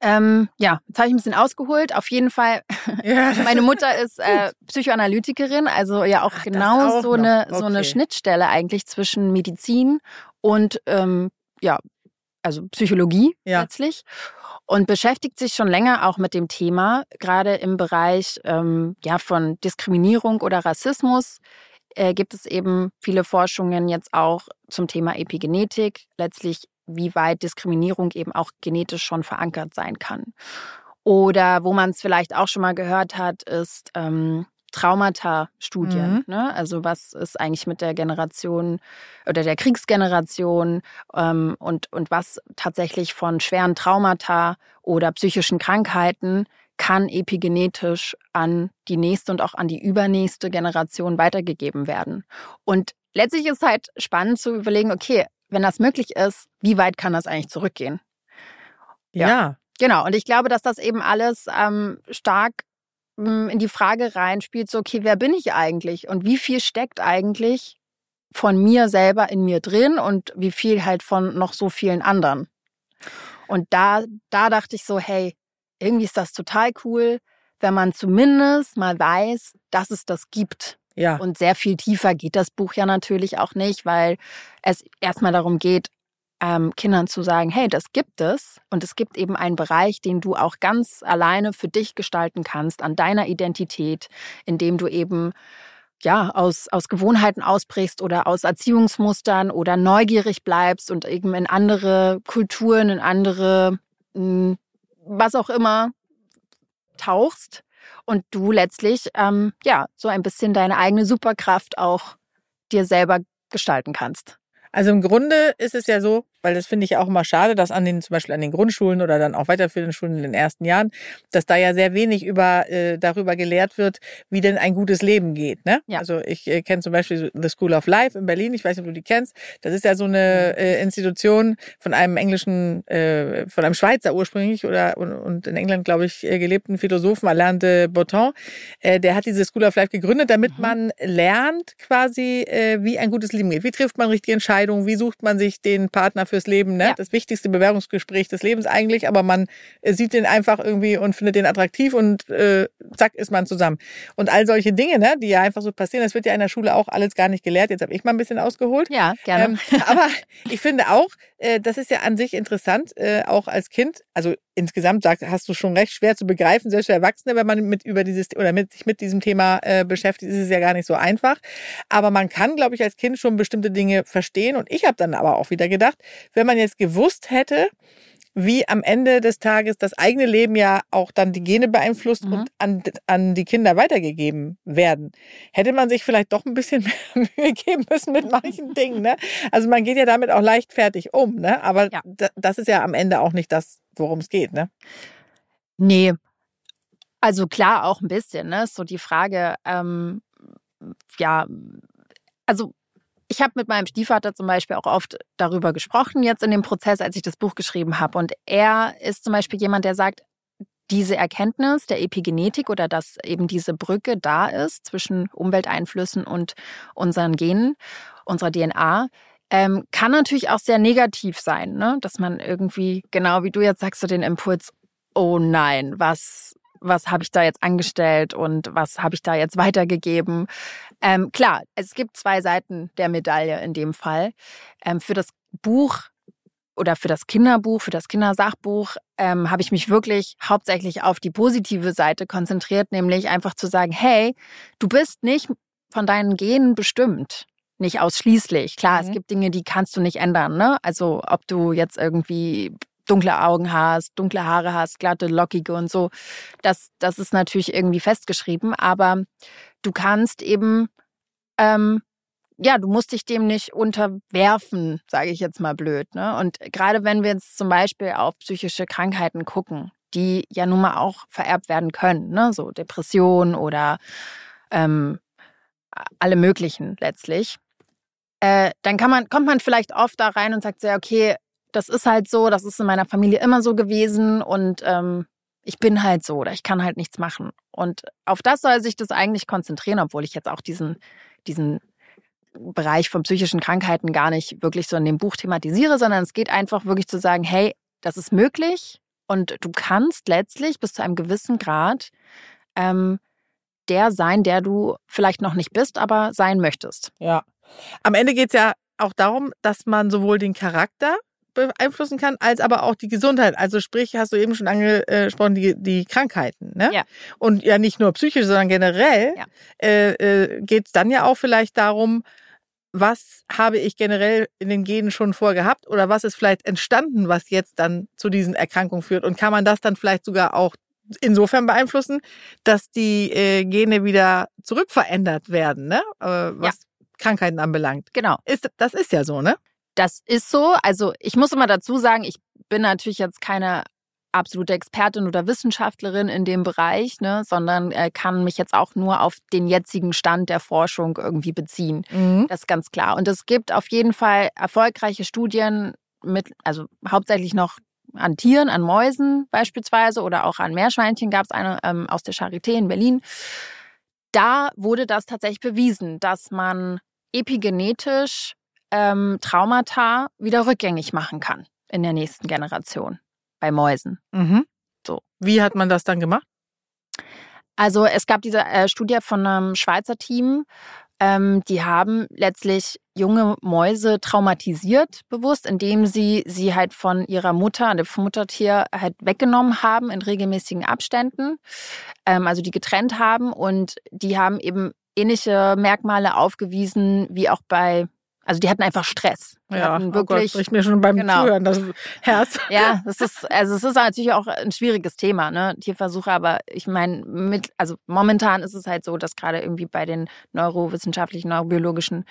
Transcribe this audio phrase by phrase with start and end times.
[0.00, 1.94] ähm, ja, jetzt habe ich ein bisschen ausgeholt.
[1.94, 2.62] Auf jeden Fall,
[3.02, 3.32] ja.
[3.44, 7.58] meine Mutter ist äh, Psychoanalytikerin, also ja auch Ach, genau auch so, eine, okay.
[7.58, 9.98] so eine Schnittstelle eigentlich zwischen Medizin
[10.40, 11.30] und ähm,
[11.60, 11.78] ja,
[12.42, 13.62] also Psychologie ja.
[13.62, 14.02] letztlich.
[14.70, 19.58] Und beschäftigt sich schon länger auch mit dem Thema, gerade im Bereich ähm, ja, von
[19.60, 21.38] Diskriminierung oder Rassismus
[21.94, 26.06] äh, gibt es eben viele Forschungen jetzt auch zum Thema Epigenetik.
[26.16, 30.32] Letztlich wie weit Diskriminierung eben auch genetisch schon verankert sein kann.
[31.04, 36.16] Oder wo man es vielleicht auch schon mal gehört hat, ist ähm, Traumata-Studien.
[36.16, 36.24] Mhm.
[36.26, 36.54] Ne?
[36.54, 38.80] Also was ist eigentlich mit der Generation
[39.26, 40.82] oder der Kriegsgeneration
[41.14, 46.46] ähm, und, und was tatsächlich von schweren Traumata oder psychischen Krankheiten
[46.76, 52.24] kann epigenetisch an die nächste und auch an die übernächste Generation weitergegeben werden.
[52.64, 57.12] Und letztlich ist halt spannend zu überlegen, okay, wenn das möglich ist, wie weit kann
[57.12, 58.00] das eigentlich zurückgehen?
[59.12, 59.28] Ja.
[59.28, 59.56] ja.
[59.78, 60.04] Genau.
[60.04, 62.64] Und ich glaube, dass das eben alles ähm, stark
[63.18, 66.08] ähm, in die Frage reinspielt, so, okay, wer bin ich eigentlich?
[66.08, 67.78] Und wie viel steckt eigentlich
[68.32, 72.48] von mir selber in mir drin und wie viel halt von noch so vielen anderen?
[73.46, 75.34] Und da, da dachte ich so, hey,
[75.78, 77.18] irgendwie ist das total cool,
[77.60, 80.78] wenn man zumindest mal weiß, dass es das gibt.
[80.98, 81.16] Ja.
[81.16, 84.16] Und sehr viel tiefer geht das Buch ja natürlich auch nicht, weil
[84.62, 85.88] es erstmal darum geht,
[86.40, 90.20] ähm, Kindern zu sagen, hey, das gibt es und es gibt eben einen Bereich, den
[90.20, 94.08] du auch ganz alleine für dich gestalten kannst, an deiner Identität,
[94.44, 95.32] indem du eben
[96.02, 102.20] ja, aus, aus Gewohnheiten ausbrichst oder aus Erziehungsmustern oder neugierig bleibst und eben in andere
[102.26, 103.78] Kulturen, in andere,
[104.14, 104.58] hm,
[105.04, 105.90] was auch immer,
[106.96, 107.64] tauchst
[108.04, 112.16] und du letztlich ähm, ja so ein bisschen deine eigene Superkraft auch
[112.72, 113.20] dir selber
[113.50, 114.38] gestalten kannst.
[114.72, 117.70] Also im Grunde ist es ja so, weil das finde ich auch immer schade, dass
[117.70, 120.64] an den, zum Beispiel an den Grundschulen oder dann auch weiterführenden Schulen in den ersten
[120.64, 120.90] Jahren,
[121.30, 123.98] dass da ja sehr wenig über, äh, darüber gelehrt wird,
[124.30, 125.64] wie denn ein gutes Leben geht.
[125.64, 125.80] Ne?
[125.86, 125.98] Ja.
[125.98, 128.82] Also ich äh, kenne zum Beispiel The School of Life in Berlin, ich weiß nicht,
[128.82, 129.34] ob du die kennst.
[129.62, 134.64] Das ist ja so eine äh, Institution von einem englischen, äh, von einem Schweizer ursprünglich
[134.64, 138.32] oder und, und in England, glaube ich, äh, gelebten Philosophen, Alain de Botton.
[138.80, 140.62] Äh, der hat diese School of Life gegründet, damit mhm.
[140.62, 143.64] man lernt quasi, äh, wie ein gutes Leben geht.
[143.64, 144.86] Wie trifft man richtige Entscheidungen?
[144.86, 146.84] Wie sucht man sich den Partner fürs Leben, ne?
[146.84, 146.94] Ja.
[146.96, 149.46] Das wichtigste Bewerbungsgespräch des Lebens eigentlich, aber man
[149.82, 153.78] äh, sieht den einfach irgendwie und findet den attraktiv und äh, zack ist man zusammen.
[154.16, 156.48] Und all solche Dinge, ne, die ja einfach so passieren, das wird ja in der
[156.48, 157.70] Schule auch alles gar nicht gelehrt.
[157.70, 158.88] Jetzt habe ich mal ein bisschen ausgeholt.
[158.90, 159.44] Ja, gerne.
[159.44, 160.08] Ähm, aber
[160.50, 161.08] ich finde auch,
[161.38, 164.02] äh, das ist ja an sich interessant, äh, auch als Kind.
[164.14, 167.60] Also insgesamt sag, hast du schon recht, schwer zu begreifen, selbst für Erwachsene, wenn man
[167.60, 170.74] mit über dieses oder mit sich mit diesem Thema äh, beschäftigt, ist es ja gar
[170.74, 171.36] nicht so einfach.
[171.88, 174.56] Aber man kann, glaube ich, als Kind schon bestimmte Dinge verstehen.
[174.56, 175.96] Und ich habe dann aber auch wieder gedacht,
[176.34, 177.68] wenn man jetzt gewusst hätte,
[178.34, 182.32] wie am Ende des Tages das eigene Leben ja auch dann die Gene beeinflusst mhm.
[182.32, 185.10] und an, an die Kinder weitergegeben werden.
[185.52, 186.84] Hätte man sich vielleicht doch ein bisschen
[187.14, 189.02] mehr Mühe geben müssen mit manchen Dingen.
[189.02, 189.16] Ne?
[189.50, 191.62] Also man geht ja damit auch leichtfertig um, ne?
[191.64, 192.00] aber ja.
[192.36, 194.52] das ist ja am Ende auch nicht das, worum es geht.
[194.52, 194.70] Ne?
[195.76, 196.14] Nee,
[197.20, 198.48] also klar auch ein bisschen.
[198.48, 198.66] Ne?
[198.66, 200.22] So die Frage, ähm,
[201.18, 201.46] ja,
[202.46, 202.72] also
[203.28, 207.00] ich habe mit meinem Stiefvater zum Beispiel auch oft darüber gesprochen, jetzt in dem Prozess,
[207.00, 208.18] als ich das Buch geschrieben habe.
[208.18, 210.22] Und er ist zum Beispiel jemand, der sagt,
[210.90, 216.54] diese Erkenntnis der Epigenetik oder dass eben diese Brücke da ist zwischen Umwelteinflüssen und
[216.94, 217.76] unseren Genen,
[218.24, 219.08] unserer DNA,
[219.50, 221.98] ähm, kann natürlich auch sehr negativ sein, ne?
[222.00, 224.70] dass man irgendwie, genau wie du jetzt sagst, so den Impuls,
[225.14, 229.56] oh nein, was, was habe ich da jetzt angestellt und was habe ich da jetzt
[229.56, 230.46] weitergegeben.
[231.00, 234.32] Ähm, klar, es gibt zwei Seiten der Medaille in dem Fall.
[234.84, 235.28] Ähm, für das
[235.62, 236.02] Buch
[236.76, 241.30] oder für das Kinderbuch, für das Kindersachbuch ähm, habe ich mich wirklich hauptsächlich auf die
[241.30, 244.34] positive Seite konzentriert, nämlich einfach zu sagen, hey,
[244.78, 245.48] du bist nicht
[245.90, 247.46] von deinen Genen bestimmt.
[247.80, 248.76] Nicht ausschließlich.
[248.76, 249.08] Klar, mhm.
[249.08, 250.56] es gibt Dinge, die kannst du nicht ändern.
[250.56, 250.78] Ne?
[250.82, 252.74] Also ob du jetzt irgendwie
[253.08, 256.10] dunkle Augen hast, dunkle Haare hast, glatte, lockige und so,
[256.62, 258.74] das, das ist natürlich irgendwie festgeschrieben.
[258.74, 259.22] Aber
[259.82, 260.88] du kannst eben,
[261.58, 262.02] ähm,
[262.58, 266.14] ja, du musst dich dem nicht unterwerfen, sage ich jetzt mal blöd.
[266.14, 266.36] Ne?
[266.36, 270.96] Und gerade wenn wir jetzt zum Beispiel auf psychische Krankheiten gucken, die ja nun mal
[270.96, 272.52] auch vererbt werden können, ne?
[272.52, 273.98] so Depression oder
[274.70, 275.18] ähm,
[276.18, 277.58] alle möglichen letztlich,
[278.40, 281.36] äh, dann kann man, kommt man vielleicht oft da rein und sagt so, okay,
[281.72, 285.26] das ist halt so, das ist in meiner Familie immer so gewesen und ähm,
[285.62, 287.50] ich bin halt so oder ich kann halt nichts machen.
[287.70, 290.96] Und auf das soll sich das eigentlich konzentrieren, obwohl ich jetzt auch diesen,
[291.46, 291.80] diesen
[292.54, 296.50] Bereich von psychischen Krankheiten gar nicht wirklich so in dem Buch thematisiere, sondern es geht
[296.50, 301.16] einfach wirklich zu sagen, hey, das ist möglich und du kannst letztlich bis zu einem
[301.16, 302.10] gewissen Grad
[302.74, 303.18] ähm,
[303.88, 307.12] der sein, der du vielleicht noch nicht bist, aber sein möchtest.
[307.18, 307.44] Ja.
[308.02, 311.16] Am Ende geht es ja auch darum, dass man sowohl den Charakter
[311.54, 313.58] beeinflussen kann, als aber auch die Gesundheit.
[313.58, 316.72] Also sprich, hast du eben schon angesprochen, die, die Krankheiten.
[316.74, 316.90] Ne?
[316.92, 317.02] Ja.
[317.38, 319.44] Und ja nicht nur psychisch, sondern generell ja.
[319.82, 322.22] äh, äh, geht es dann ja auch vielleicht darum,
[322.92, 327.50] was habe ich generell in den Genen schon vorgehabt oder was ist vielleicht entstanden, was
[327.50, 329.24] jetzt dann zu diesen Erkrankungen führt?
[329.24, 330.74] Und kann man das dann vielleicht sogar auch
[331.20, 332.20] insofern beeinflussen,
[332.64, 336.02] dass die äh, Gene wieder zurückverändert werden, ne?
[336.20, 336.87] Äh, was ja.
[337.18, 338.08] Krankheiten anbelangt.
[338.12, 338.36] Genau.
[338.44, 339.56] Ist, das ist ja so, ne?
[339.94, 340.76] Das ist so.
[340.82, 342.36] Also ich muss immer dazu sagen, ich
[342.68, 343.84] bin natürlich jetzt keine
[344.32, 349.22] absolute Expertin oder Wissenschaftlerin in dem Bereich, ne, sondern äh, kann mich jetzt auch nur
[349.22, 352.04] auf den jetzigen Stand der Forschung irgendwie beziehen.
[352.10, 352.46] Mhm.
[352.48, 353.16] Das ist ganz klar.
[353.16, 357.78] Und es gibt auf jeden Fall erfolgreiche Studien mit, also hauptsächlich noch
[358.14, 362.34] an Tieren, an Mäusen beispielsweise oder auch an Meerschweinchen gab es eine ähm, aus der
[362.34, 363.20] Charité in Berlin.
[364.32, 367.00] Da wurde das tatsächlich bewiesen, dass man
[367.32, 368.54] epigenetisch
[368.90, 373.18] ähm, Traumata wieder rückgängig machen kann in der nächsten Generation
[373.60, 374.18] bei Mäusen.
[374.32, 374.64] Mhm.
[375.06, 375.20] So.
[375.40, 376.46] Wie hat man das dann gemacht?
[377.76, 380.64] Also es gab diese äh, Studie von einem Schweizer Team,
[381.20, 387.92] ähm, die haben letztlich junge Mäuse traumatisiert, bewusst, indem sie sie halt von ihrer Mutter,
[387.94, 391.58] dem Muttertier, halt weggenommen haben in regelmäßigen Abständen,
[392.24, 398.06] ähm, also die getrennt haben und die haben eben ähnliche Merkmale aufgewiesen wie auch bei
[398.48, 399.56] also die hatten einfach Stress.
[399.70, 401.42] Die ja, wirklich, oh Gott, mir schon beim genau.
[401.42, 401.82] Zuhören das
[402.22, 402.58] Herz.
[402.70, 406.32] Ja, das ist also es ist natürlich auch ein schwieriges Thema, ne, Tierversuche.
[406.32, 410.30] Aber ich meine, mit also momentan ist es halt so, dass gerade irgendwie bei den
[410.54, 412.24] neurowissenschaftlichen, neurobiologischen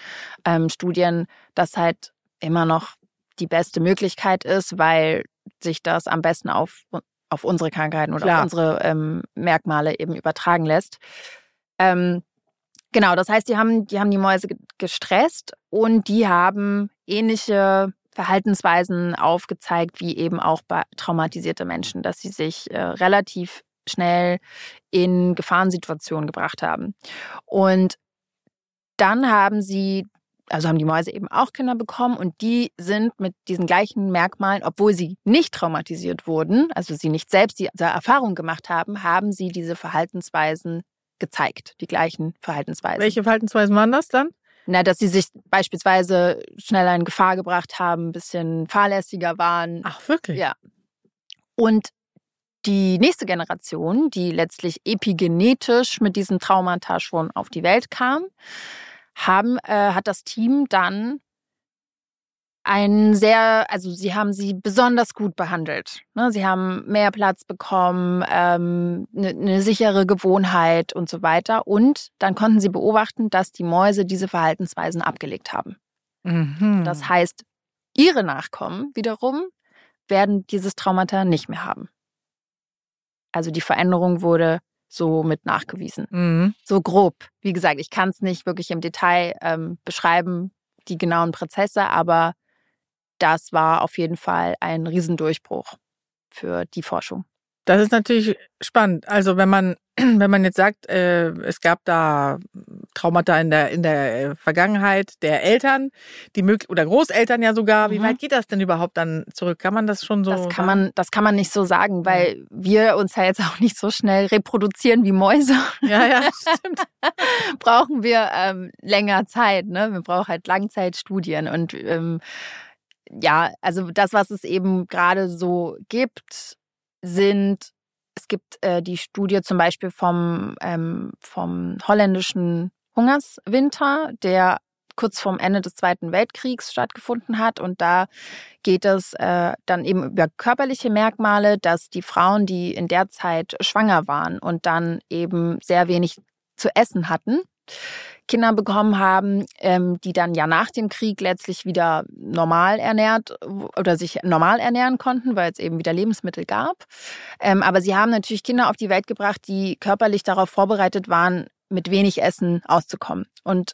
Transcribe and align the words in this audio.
ähm, 0.44 0.70
Studien 0.70 1.27
das 1.53 1.77
halt 1.77 2.13
immer 2.39 2.65
noch 2.65 2.96
die 3.38 3.48
beste 3.48 3.79
Möglichkeit 3.79 4.44
ist, 4.44 4.79
weil 4.79 5.24
sich 5.62 5.84
das 5.84 6.08
am 6.08 6.24
besten 6.24 6.50
auf 6.50 6.82
auf 7.29 7.44
unsere 7.44 7.70
Krankheiten 7.70 8.13
oder 8.15 8.24
Klar. 8.24 8.38
auf 8.39 8.44
unsere 8.46 8.79
ähm, 8.82 9.22
Merkmale 9.36 10.00
eben 10.00 10.15
übertragen 10.15 10.65
lässt. 10.65 10.98
Ähm, 11.77 12.24
Genau, 12.94 13.15
das 13.15 13.29
heißt, 13.29 13.48
die 13.50 13.58
haben, 13.58 13.86
die 13.86 14.00
haben 14.00 14.12
die 14.12 14.17
Mäuse 14.17 14.48
gestresst 14.77 15.53
und 15.70 16.08
die 16.08 16.27
haben 16.27 16.89
ähnliche 17.06 17.94
Verhaltensweisen 18.13 19.13
aufgezeigt, 19.13 20.00
wie 20.00 20.17
eben 20.17 20.39
auch 20.39 20.62
bei 20.67 20.82
traumatisierte 20.96 21.65
Menschen, 21.65 22.01
dass 22.01 22.20
sie 22.20 22.29
sich 22.29 22.72
äh, 22.72 22.82
relativ 22.82 23.62
schnell 23.88 24.39
in 24.89 25.36
Gefahrensituationen 25.36 26.25
gebracht 26.25 26.62
haben. 26.63 26.96
Und 27.46 27.96
dann 28.98 29.29
haben 29.29 29.62
sie, 29.62 30.08
also 30.50 30.67
haben 30.67 30.79
die 30.79 30.86
Mäuse 30.86 31.12
eben 31.12 31.27
auch 31.27 31.53
Kinder 31.53 31.75
bekommen 31.75 32.17
und 32.17 32.41
die 32.41 32.72
sind 32.79 33.20
mit 33.20 33.36
diesen 33.48 33.67
gleichen 33.67 34.12
Merkmalen, 34.12 34.63
obwohl 34.63 34.94
sie 34.94 35.17
nicht 35.24 35.53
traumatisiert 35.53 36.25
wurden, 36.25 36.72
also 36.74 36.96
sie 36.96 37.10
nicht 37.10 37.29
selbst 37.29 37.60
diese 37.60 37.72
Erfahrung 37.84 38.34
gemacht 38.34 38.70
haben, 38.70 39.03
haben 39.03 39.32
sie 39.32 39.50
diese 39.50 39.75
Verhaltensweisen 39.75 40.82
gezeigt, 41.20 41.76
die 41.82 41.88
gleichen 41.88 42.34
Verhaltensweisen. 42.42 43.02
Welche 43.02 43.24
Verhaltensweisen 43.24 43.76
waren 43.76 43.92
das 43.92 44.08
dann? 44.08 44.30
Na, 44.66 44.84
dass 44.84 44.98
sie 44.98 45.08
sich 45.08 45.28
beispielsweise 45.46 46.42
schneller 46.58 46.94
in 46.94 47.06
Gefahr 47.06 47.36
gebracht 47.38 47.80
haben, 47.80 48.10
ein 48.10 48.12
bisschen 48.12 48.68
fahrlässiger 48.68 49.38
waren. 49.38 49.82
Ach, 49.84 50.08
wirklich? 50.10 50.38
Ja. 50.38 50.54
Und 51.56 51.90
die 52.66 52.98
nächste 53.00 53.26
Generation, 53.26 54.10
die 54.10 54.32
letztlich 54.32 54.82
epigenetisch 54.84 56.02
mit 56.02 56.18
diesen 56.18 56.40
Traumata 56.40 57.00
schon 57.00 57.32
auf 57.32 57.50
die 57.50 57.64
Welt 57.64 57.90
kam, 57.90 58.26
haben, 59.16 59.58
äh, 59.60 59.94
hat 59.94 60.08
das 60.08 60.24
Team 60.24 60.66
dann 60.68 61.22
ein 62.68 63.16
sehr, 63.16 63.66
also 63.72 63.92
sie 63.92 64.14
haben 64.14 64.34
sie 64.34 64.54
besonders 64.54 65.14
gut 65.14 65.38
behandelt. 65.38 66.02
Ne? 66.16 66.34
Sie 66.34 66.46
haben 66.46 66.86
mehr 66.86 67.12
Platz 67.12 67.46
bekommen, 67.46 68.26
ähm, 68.30 69.08
eine, 69.16 69.30
eine 69.30 69.62
sichere 69.62 70.06
Gewohnheit 70.06 70.92
und 70.92 71.10
so 71.10 71.22
weiter. 71.22 71.66
Und 71.66 72.10
dann 72.20 72.36
konnten 72.36 72.60
sie 72.60 72.68
beobachten, 72.68 73.30
dass 73.30 73.54
die 73.54 73.64
Mäuse 73.64 74.06
diese 74.06 74.28
Verhaltensweisen 74.28 75.02
abgelegt 75.02 75.54
haben. 75.54 75.78
Mhm. 76.24 76.84
Das 76.84 77.08
heißt, 77.08 77.46
ihre 77.96 78.24
Nachkommen 78.24 78.92
wiederum 78.96 79.46
werden 80.10 80.46
dieses 80.48 80.76
Traumata 80.76 81.24
nicht 81.24 81.48
mehr 81.48 81.64
haben. 81.64 81.88
Also 83.32 83.50
die 83.50 83.62
Veränderung 83.62 84.22
wurde 84.22 84.60
so 84.90 85.24
mit 85.24 85.46
nachgewiesen. 85.46 86.06
Mhm. 86.10 86.54
So 86.66 86.82
grob. 86.82 87.16
Wie 87.40 87.54
gesagt, 87.54 87.80
ich 87.80 87.90
kann 87.90 88.10
es 88.10 88.22
nicht 88.22 88.46
wirklich 88.46 88.72
im 88.72 88.82
Detail 88.82 89.36
ähm, 89.42 89.78
beschreiben, 89.86 90.52
die 90.90 90.98
genauen 90.98 91.32
Prozesse, 91.32 91.90
aber 91.90 92.34
das 93.20 93.54
war 93.54 93.82
auf 93.82 93.98
jeden 93.98 94.18
Fall 94.18 94.56
ein 94.60 94.88
Riesendurchbruch 94.88 95.76
für 96.30 96.66
die 96.66 96.84
Forschung. 96.84 97.26
Das 97.66 97.82
ist 97.82 97.92
natürlich 97.92 98.38
spannend. 98.62 99.08
Also 99.10 99.36
wenn 99.36 99.50
man 99.50 99.76
wenn 99.98 100.30
man 100.30 100.44
jetzt 100.44 100.58
sagt, 100.58 100.88
äh, 100.90 101.30
es 101.42 101.60
gab 101.60 101.80
da 101.84 102.38
Traumata 102.94 103.40
in 103.40 103.50
der 103.50 103.72
in 103.72 103.84
der 103.84 104.36
Vergangenheit 104.36 105.14
der 105.22 105.44
Eltern, 105.44 105.90
die 106.36 106.44
möglich 106.44 106.70
oder 106.70 106.86
Großeltern 106.86 107.42
ja 107.42 107.54
sogar. 107.54 107.88
Mhm. 107.88 107.94
Wie 107.94 108.02
weit 108.02 108.20
geht 108.20 108.32
das 108.32 108.48
denn 108.48 108.62
überhaupt 108.62 108.98
dann 108.98 109.26
zurück? 109.34 109.60
Kann 109.60 109.74
man 109.74 109.88
das 109.88 110.06
schon 110.06 110.24
so? 110.24 110.32
Das 110.32 110.42
kann 110.44 110.66
sagen? 110.66 110.68
man 110.68 110.92
das 110.96 111.10
kann 111.10 111.24
man 111.24 111.36
nicht 111.36 111.52
so 111.52 111.66
sagen, 111.66 112.06
weil 112.06 112.46
wir 112.50 112.96
uns 112.96 113.16
ja 113.16 113.24
jetzt 113.24 113.40
auch 113.42 113.60
nicht 113.60 113.78
so 113.78 113.90
schnell 113.90 114.28
reproduzieren 114.28 115.04
wie 115.04 115.12
Mäuse. 115.12 115.56
Ja, 115.82 116.06
ja, 116.06 116.30
stimmt. 116.58 116.84
brauchen 117.60 118.04
wir 118.04 118.30
ähm, 118.36 118.72
länger 118.82 119.26
Zeit. 119.26 119.66
Ne? 119.66 119.92
Wir 119.94 120.02
brauchen 120.02 120.28
halt 120.28 120.48
Langzeitstudien 120.48 121.48
und 121.48 121.74
ähm, 121.74 122.20
ja, 123.12 123.52
also 123.62 123.92
das, 123.92 124.14
was 124.14 124.32
es 124.32 124.44
eben 124.44 124.88
gerade 124.88 125.30
so 125.30 125.78
gibt, 125.90 126.58
sind, 127.02 127.72
es 128.16 128.28
gibt 128.28 128.58
äh, 128.62 128.82
die 128.82 128.98
Studie 128.98 129.42
zum 129.42 129.58
Beispiel 129.58 129.92
vom, 129.92 130.56
ähm, 130.62 131.12
vom 131.20 131.78
holländischen 131.88 132.72
Hungerswinter, 132.96 134.12
der 134.24 134.58
kurz 134.96 135.22
vorm 135.22 135.38
Ende 135.40 135.62
des 135.62 135.76
Zweiten 135.76 136.12
Weltkriegs 136.12 136.72
stattgefunden 136.72 137.38
hat. 137.38 137.60
Und 137.60 137.80
da 137.80 138.08
geht 138.64 138.84
es 138.84 139.14
äh, 139.14 139.54
dann 139.66 139.86
eben 139.86 140.04
über 140.04 140.28
körperliche 140.36 140.90
Merkmale, 140.90 141.58
dass 141.58 141.90
die 141.90 142.02
Frauen, 142.02 142.46
die 142.46 142.74
in 142.74 142.88
der 142.90 143.10
Zeit 143.10 143.56
schwanger 143.62 144.08
waren 144.08 144.40
und 144.40 144.66
dann 144.66 145.00
eben 145.10 145.60
sehr 145.62 145.88
wenig 145.88 146.18
zu 146.58 146.76
essen 146.76 147.08
hatten, 147.08 147.42
Kinder 148.28 148.54
bekommen 148.54 149.00
haben, 149.00 149.46
ähm, 149.60 150.00
die 150.02 150.14
dann 150.14 150.34
ja 150.34 150.48
nach 150.48 150.70
dem 150.70 150.90
Krieg 150.90 151.22
letztlich 151.22 151.66
wieder 151.66 152.04
normal 152.10 152.80
ernährt 152.80 153.36
oder 153.78 153.98
sich 153.98 154.20
normal 154.24 154.60
ernähren 154.60 154.98
konnten, 154.98 155.36
weil 155.36 155.52
es 155.52 155.60
eben 155.60 155.78
wieder 155.80 155.94
Lebensmittel 155.94 156.46
gab. 156.46 156.86
Ähm, 157.40 157.64
aber 157.64 157.82
sie 157.82 157.96
haben 157.96 158.12
natürlich 158.12 158.44
Kinder 158.44 158.70
auf 158.70 158.76
die 158.76 158.90
Welt 158.90 159.08
gebracht, 159.08 159.48
die 159.48 159.78
körperlich 159.78 160.24
darauf 160.24 160.50
vorbereitet 160.50 161.08
waren, 161.08 161.48
mit 161.70 161.90
wenig 161.90 162.22
Essen 162.22 162.62
auszukommen. 162.66 163.26
Und 163.44 163.74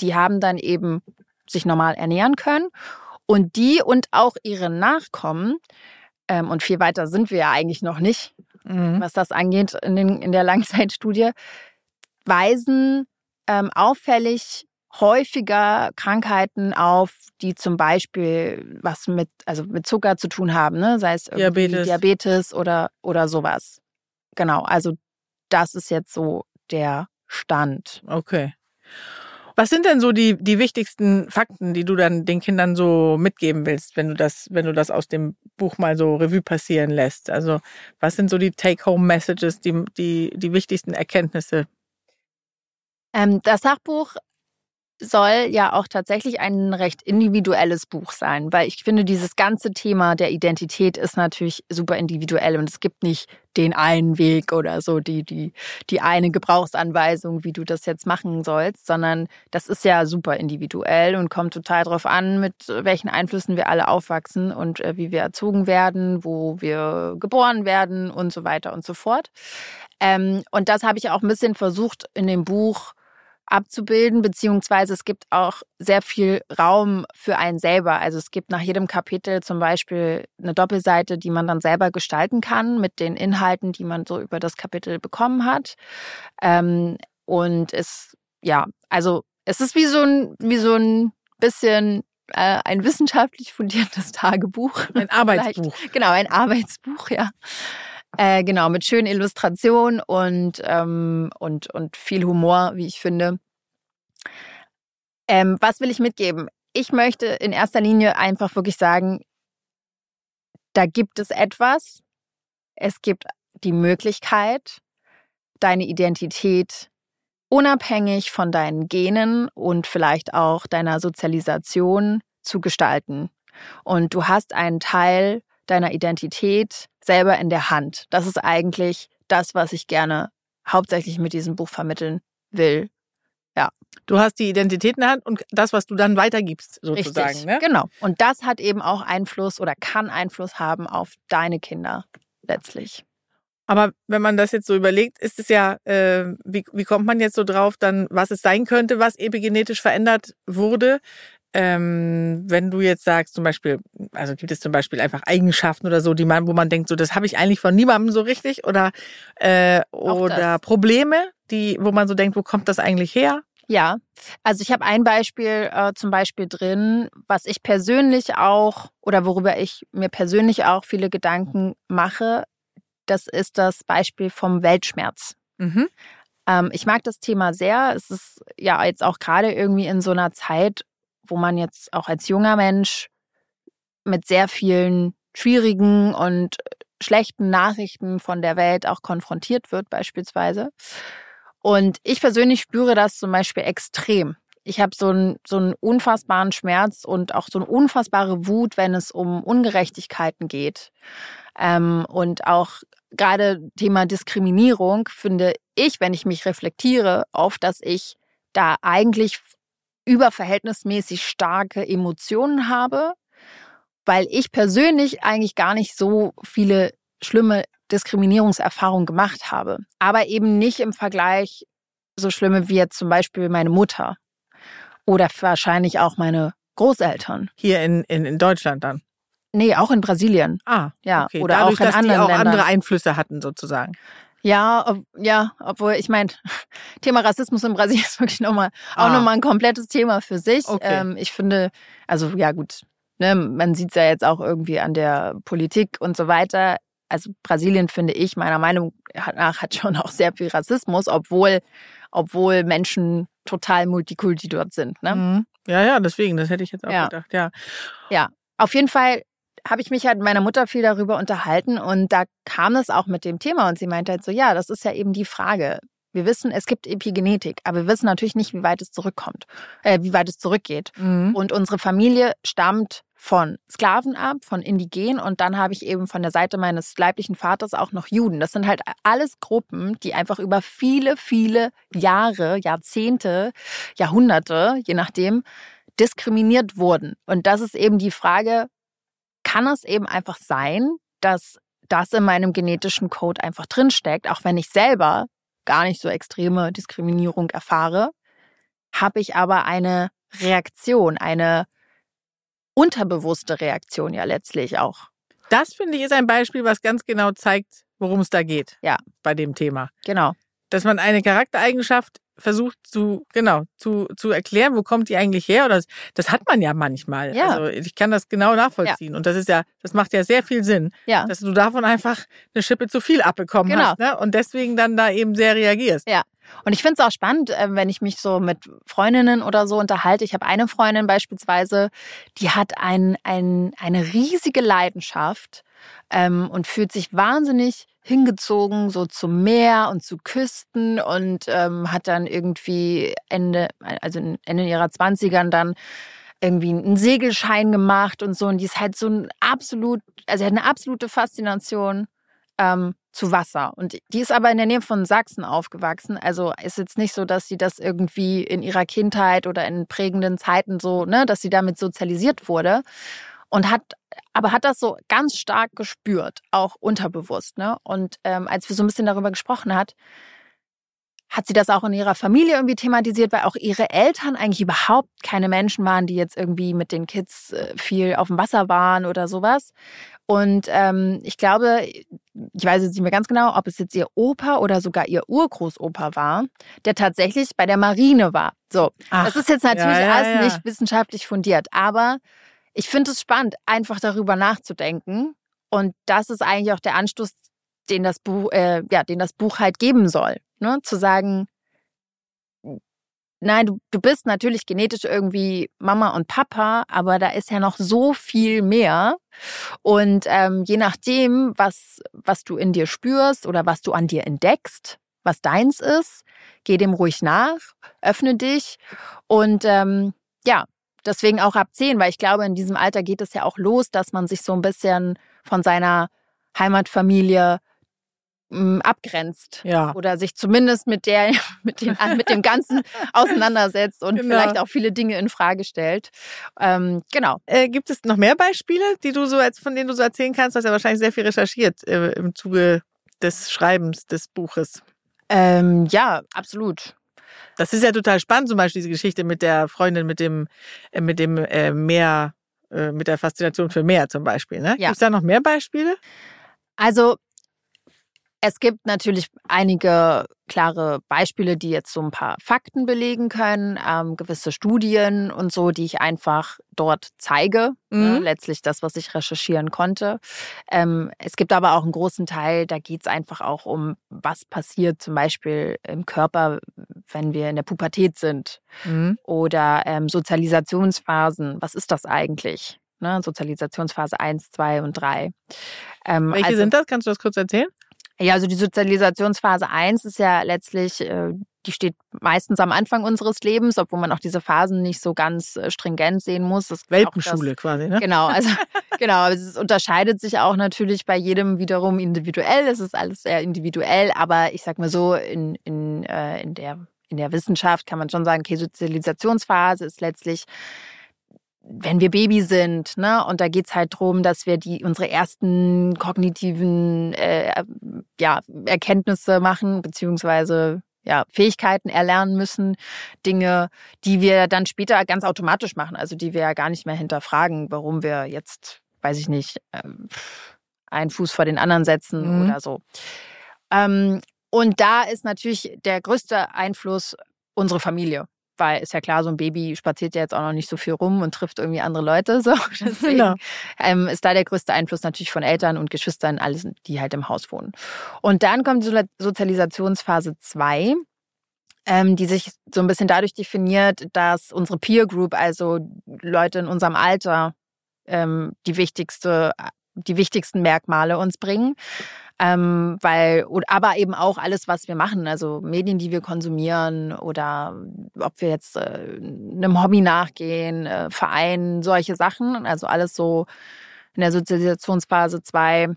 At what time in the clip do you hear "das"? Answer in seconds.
9.12-9.30, 25.48-25.74, 34.14-34.48, 34.72-34.90, 43.42-43.60, 57.64-57.84, 59.50-59.66, 70.68-70.82, 84.40-84.56, 128.10-128.26, 129.28-129.54, 135.50-135.72, 138.20-138.42, 144.36-144.52, 156.96-157.14, 162.68-162.78, 173.06-173.26, 173.58-173.84, 177.04-177.20, 192.94-193.16, 256.36-256.50, 264.54-264.70, 278.40-278.52, 287.46-287.60, 291.88-292.12, 305.50-305.74, 315.76-315.86, 316.14-316.30, 318.10-318.28, 319.26-319.36, 319.82-319.92, 357.56-357.78, 364.64-364.78, 371.52-371.68, 389.26-389.36, 396.06-396.30, 398.02-398.18, 399.18-399.32, 447.56-447.72, 468.60-468.82, 481.92-482.04, 486.74-486.86, 487.10-487.18, 496.68-496.82, 497.50-497.56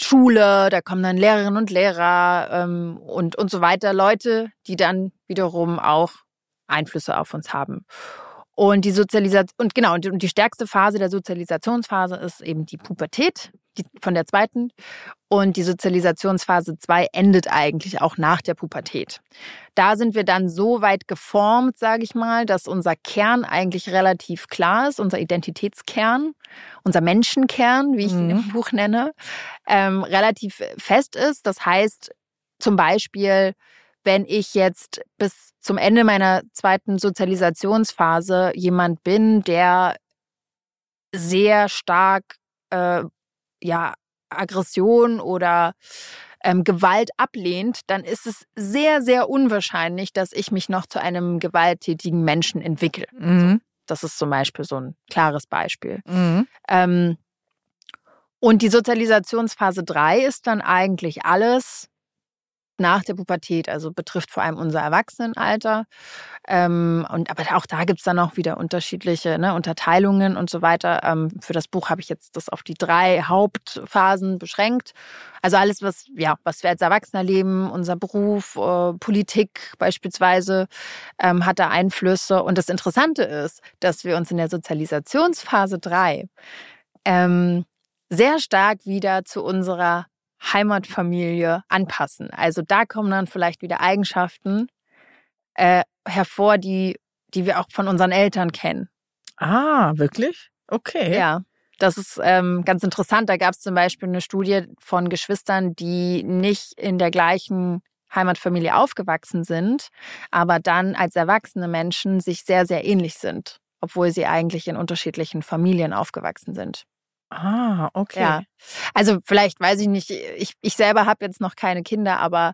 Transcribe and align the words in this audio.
Schule, 0.00 0.68
da 0.70 0.80
kommen 0.80 1.02
dann 1.02 1.16
Lehrerinnen 1.16 1.56
und 1.56 1.70
Lehrer 1.70 2.48
ähm, 2.50 2.96
und, 2.98 3.36
und 3.36 3.50
so 3.50 3.60
weiter, 3.60 3.92
Leute, 3.92 4.48
die 4.66 4.76
dann 4.76 5.12
wiederum 5.26 5.78
auch 5.78 6.12
Einflüsse 6.66 7.18
auf 7.18 7.34
uns 7.34 7.52
haben. 7.52 7.84
Und 8.54 8.84
die 8.84 8.90
Sozialisation, 8.90 9.54
und 9.58 9.74
genau, 9.74 9.94
und 9.94 10.22
die 10.22 10.28
stärkste 10.28 10.66
Phase 10.66 10.98
der 10.98 11.10
Sozialisationsphase 11.10 12.16
ist 12.16 12.40
eben 12.42 12.66
die 12.66 12.76
Pubertät, 12.76 13.52
von 14.02 14.14
der 14.14 14.26
zweiten. 14.26 14.70
Und 15.28 15.56
die 15.56 15.62
Sozialisationsphase 15.62 16.78
2 16.78 17.08
endet 17.12 17.50
eigentlich 17.50 18.00
auch 18.00 18.18
nach 18.18 18.42
der 18.42 18.54
Pubertät. 18.54 19.20
Da 19.74 19.96
sind 19.96 20.14
wir 20.14 20.24
dann 20.24 20.48
so 20.48 20.82
weit 20.82 21.08
geformt, 21.08 21.78
sage 21.78 22.04
ich 22.04 22.14
mal, 22.14 22.44
dass 22.44 22.68
unser 22.68 22.94
Kern 22.96 23.44
eigentlich 23.44 23.90
relativ 23.90 24.48
klar 24.48 24.88
ist, 24.88 25.00
unser 25.00 25.18
Identitätskern, 25.18 26.34
unser 26.84 27.00
Menschenkern, 27.00 27.96
wie 27.96 28.06
ich 28.06 28.12
ihn 28.12 28.30
im 28.30 28.36
mhm. 28.38 28.52
Buch 28.52 28.72
nenne, 28.72 29.12
ähm, 29.66 30.04
relativ 30.04 30.62
fest 30.76 31.16
ist. 31.16 31.46
Das 31.46 31.64
heißt 31.64 32.12
zum 32.58 32.76
Beispiel, 32.76 33.54
wenn 34.04 34.24
ich 34.26 34.54
jetzt 34.54 35.00
bis 35.16 35.52
zum 35.60 35.78
Ende 35.78 36.04
meiner 36.04 36.42
zweiten 36.52 36.98
Sozialisationsphase 36.98 38.52
jemand 38.54 39.02
bin, 39.04 39.42
der 39.42 39.96
sehr 41.14 41.68
stark 41.68 42.24
äh, 42.70 43.04
ja 43.62 43.94
Aggression 44.28 45.20
oder 45.20 45.74
ähm, 46.44 46.64
Gewalt 46.64 47.10
ablehnt, 47.16 47.80
dann 47.86 48.04
ist 48.04 48.26
es 48.26 48.46
sehr, 48.54 49.02
sehr 49.02 49.28
unwahrscheinlich, 49.28 50.12
dass 50.12 50.32
ich 50.32 50.50
mich 50.50 50.68
noch 50.68 50.86
zu 50.86 51.00
einem 51.00 51.38
gewalttätigen 51.38 52.24
Menschen 52.24 52.60
entwickle. 52.60 53.06
Mhm. 53.12 53.60
Das 53.86 54.02
ist 54.02 54.18
zum 54.18 54.30
Beispiel 54.30 54.64
so 54.64 54.76
ein 54.76 54.96
klares 55.10 55.46
Beispiel. 55.46 56.00
Mhm. 56.06 56.46
Ähm, 56.68 57.16
und 58.40 58.62
die 58.62 58.70
Sozialisationsphase 58.70 59.84
3 59.84 60.20
ist 60.20 60.46
dann 60.48 60.60
eigentlich 60.60 61.24
alles, 61.24 61.88
nach 62.78 63.04
der 63.04 63.14
Pubertät, 63.14 63.68
also 63.68 63.92
betrifft 63.92 64.30
vor 64.30 64.42
allem 64.42 64.56
unser 64.56 64.80
Erwachsenenalter. 64.80 65.84
Ähm, 66.48 67.06
und 67.12 67.30
aber 67.30 67.56
auch 67.56 67.66
da 67.66 67.84
gibt's 67.84 68.02
dann 68.02 68.18
auch 68.18 68.36
wieder 68.36 68.56
unterschiedliche 68.56 69.38
ne, 69.38 69.54
Unterteilungen 69.54 70.36
und 70.36 70.50
so 70.50 70.62
weiter. 70.62 71.00
Ähm, 71.04 71.30
für 71.40 71.52
das 71.52 71.68
Buch 71.68 71.90
habe 71.90 72.00
ich 72.00 72.08
jetzt 72.08 72.36
das 72.36 72.48
auf 72.48 72.62
die 72.62 72.74
drei 72.74 73.22
Hauptphasen 73.22 74.38
beschränkt. 74.38 74.92
Also 75.42 75.56
alles, 75.56 75.82
was 75.82 76.04
ja, 76.16 76.36
was 76.44 76.62
wir 76.62 76.70
als 76.70 76.80
Erwachsener 76.80 77.22
leben, 77.22 77.70
unser 77.70 77.96
Beruf, 77.96 78.56
äh, 78.56 78.92
Politik 78.94 79.72
beispielsweise, 79.78 80.66
ähm, 81.18 81.46
hat 81.46 81.58
da 81.58 81.68
Einflüsse. 81.68 82.42
Und 82.42 82.58
das 82.58 82.68
Interessante 82.68 83.22
ist, 83.22 83.60
dass 83.80 84.04
wir 84.04 84.16
uns 84.16 84.30
in 84.30 84.36
der 84.36 84.48
Sozialisationsphase 84.48 85.78
drei 85.78 86.28
ähm, 87.04 87.64
sehr 88.10 88.38
stark 88.38 88.84
wieder 88.84 89.24
zu 89.24 89.42
unserer 89.42 90.06
Heimatfamilie 90.42 91.62
anpassen. 91.68 92.30
Also 92.30 92.62
da 92.66 92.84
kommen 92.84 93.10
dann 93.10 93.26
vielleicht 93.26 93.62
wieder 93.62 93.80
Eigenschaften 93.80 94.66
äh, 95.54 95.82
hervor, 96.06 96.58
die, 96.58 96.98
die 97.28 97.46
wir 97.46 97.60
auch 97.60 97.66
von 97.70 97.88
unseren 97.88 98.12
Eltern 98.12 98.52
kennen. 98.52 98.88
Ah, 99.36 99.92
wirklich? 99.96 100.50
Okay. 100.68 101.16
Ja. 101.16 101.42
Das 101.78 101.96
ist 101.96 102.20
ähm, 102.22 102.62
ganz 102.64 102.82
interessant. 102.84 103.28
Da 103.28 103.36
gab 103.36 103.54
es 103.54 103.60
zum 103.60 103.74
Beispiel 103.74 104.08
eine 104.08 104.20
Studie 104.20 104.66
von 104.78 105.08
Geschwistern, 105.08 105.74
die 105.74 106.22
nicht 106.22 106.74
in 106.78 106.98
der 106.98 107.10
gleichen 107.10 107.82
Heimatfamilie 108.14 108.76
aufgewachsen 108.76 109.42
sind, 109.42 109.88
aber 110.30 110.60
dann 110.60 110.94
als 110.94 111.16
erwachsene 111.16 111.66
Menschen 111.66 112.20
sich 112.20 112.44
sehr, 112.44 112.66
sehr 112.66 112.84
ähnlich 112.84 113.14
sind, 113.14 113.58
obwohl 113.80 114.12
sie 114.12 114.26
eigentlich 114.26 114.68
in 114.68 114.76
unterschiedlichen 114.76 115.42
Familien 115.42 115.92
aufgewachsen 115.92 116.54
sind. 116.54 116.84
Ah, 117.32 117.90
okay. 117.94 118.20
Ja. 118.20 118.42
Also 118.94 119.18
vielleicht 119.24 119.58
weiß 119.60 119.80
ich 119.80 119.88
nicht, 119.88 120.10
ich, 120.10 120.54
ich 120.60 120.74
selber 120.74 121.06
habe 121.06 121.24
jetzt 121.24 121.40
noch 121.40 121.56
keine 121.56 121.82
Kinder, 121.82 122.18
aber 122.20 122.52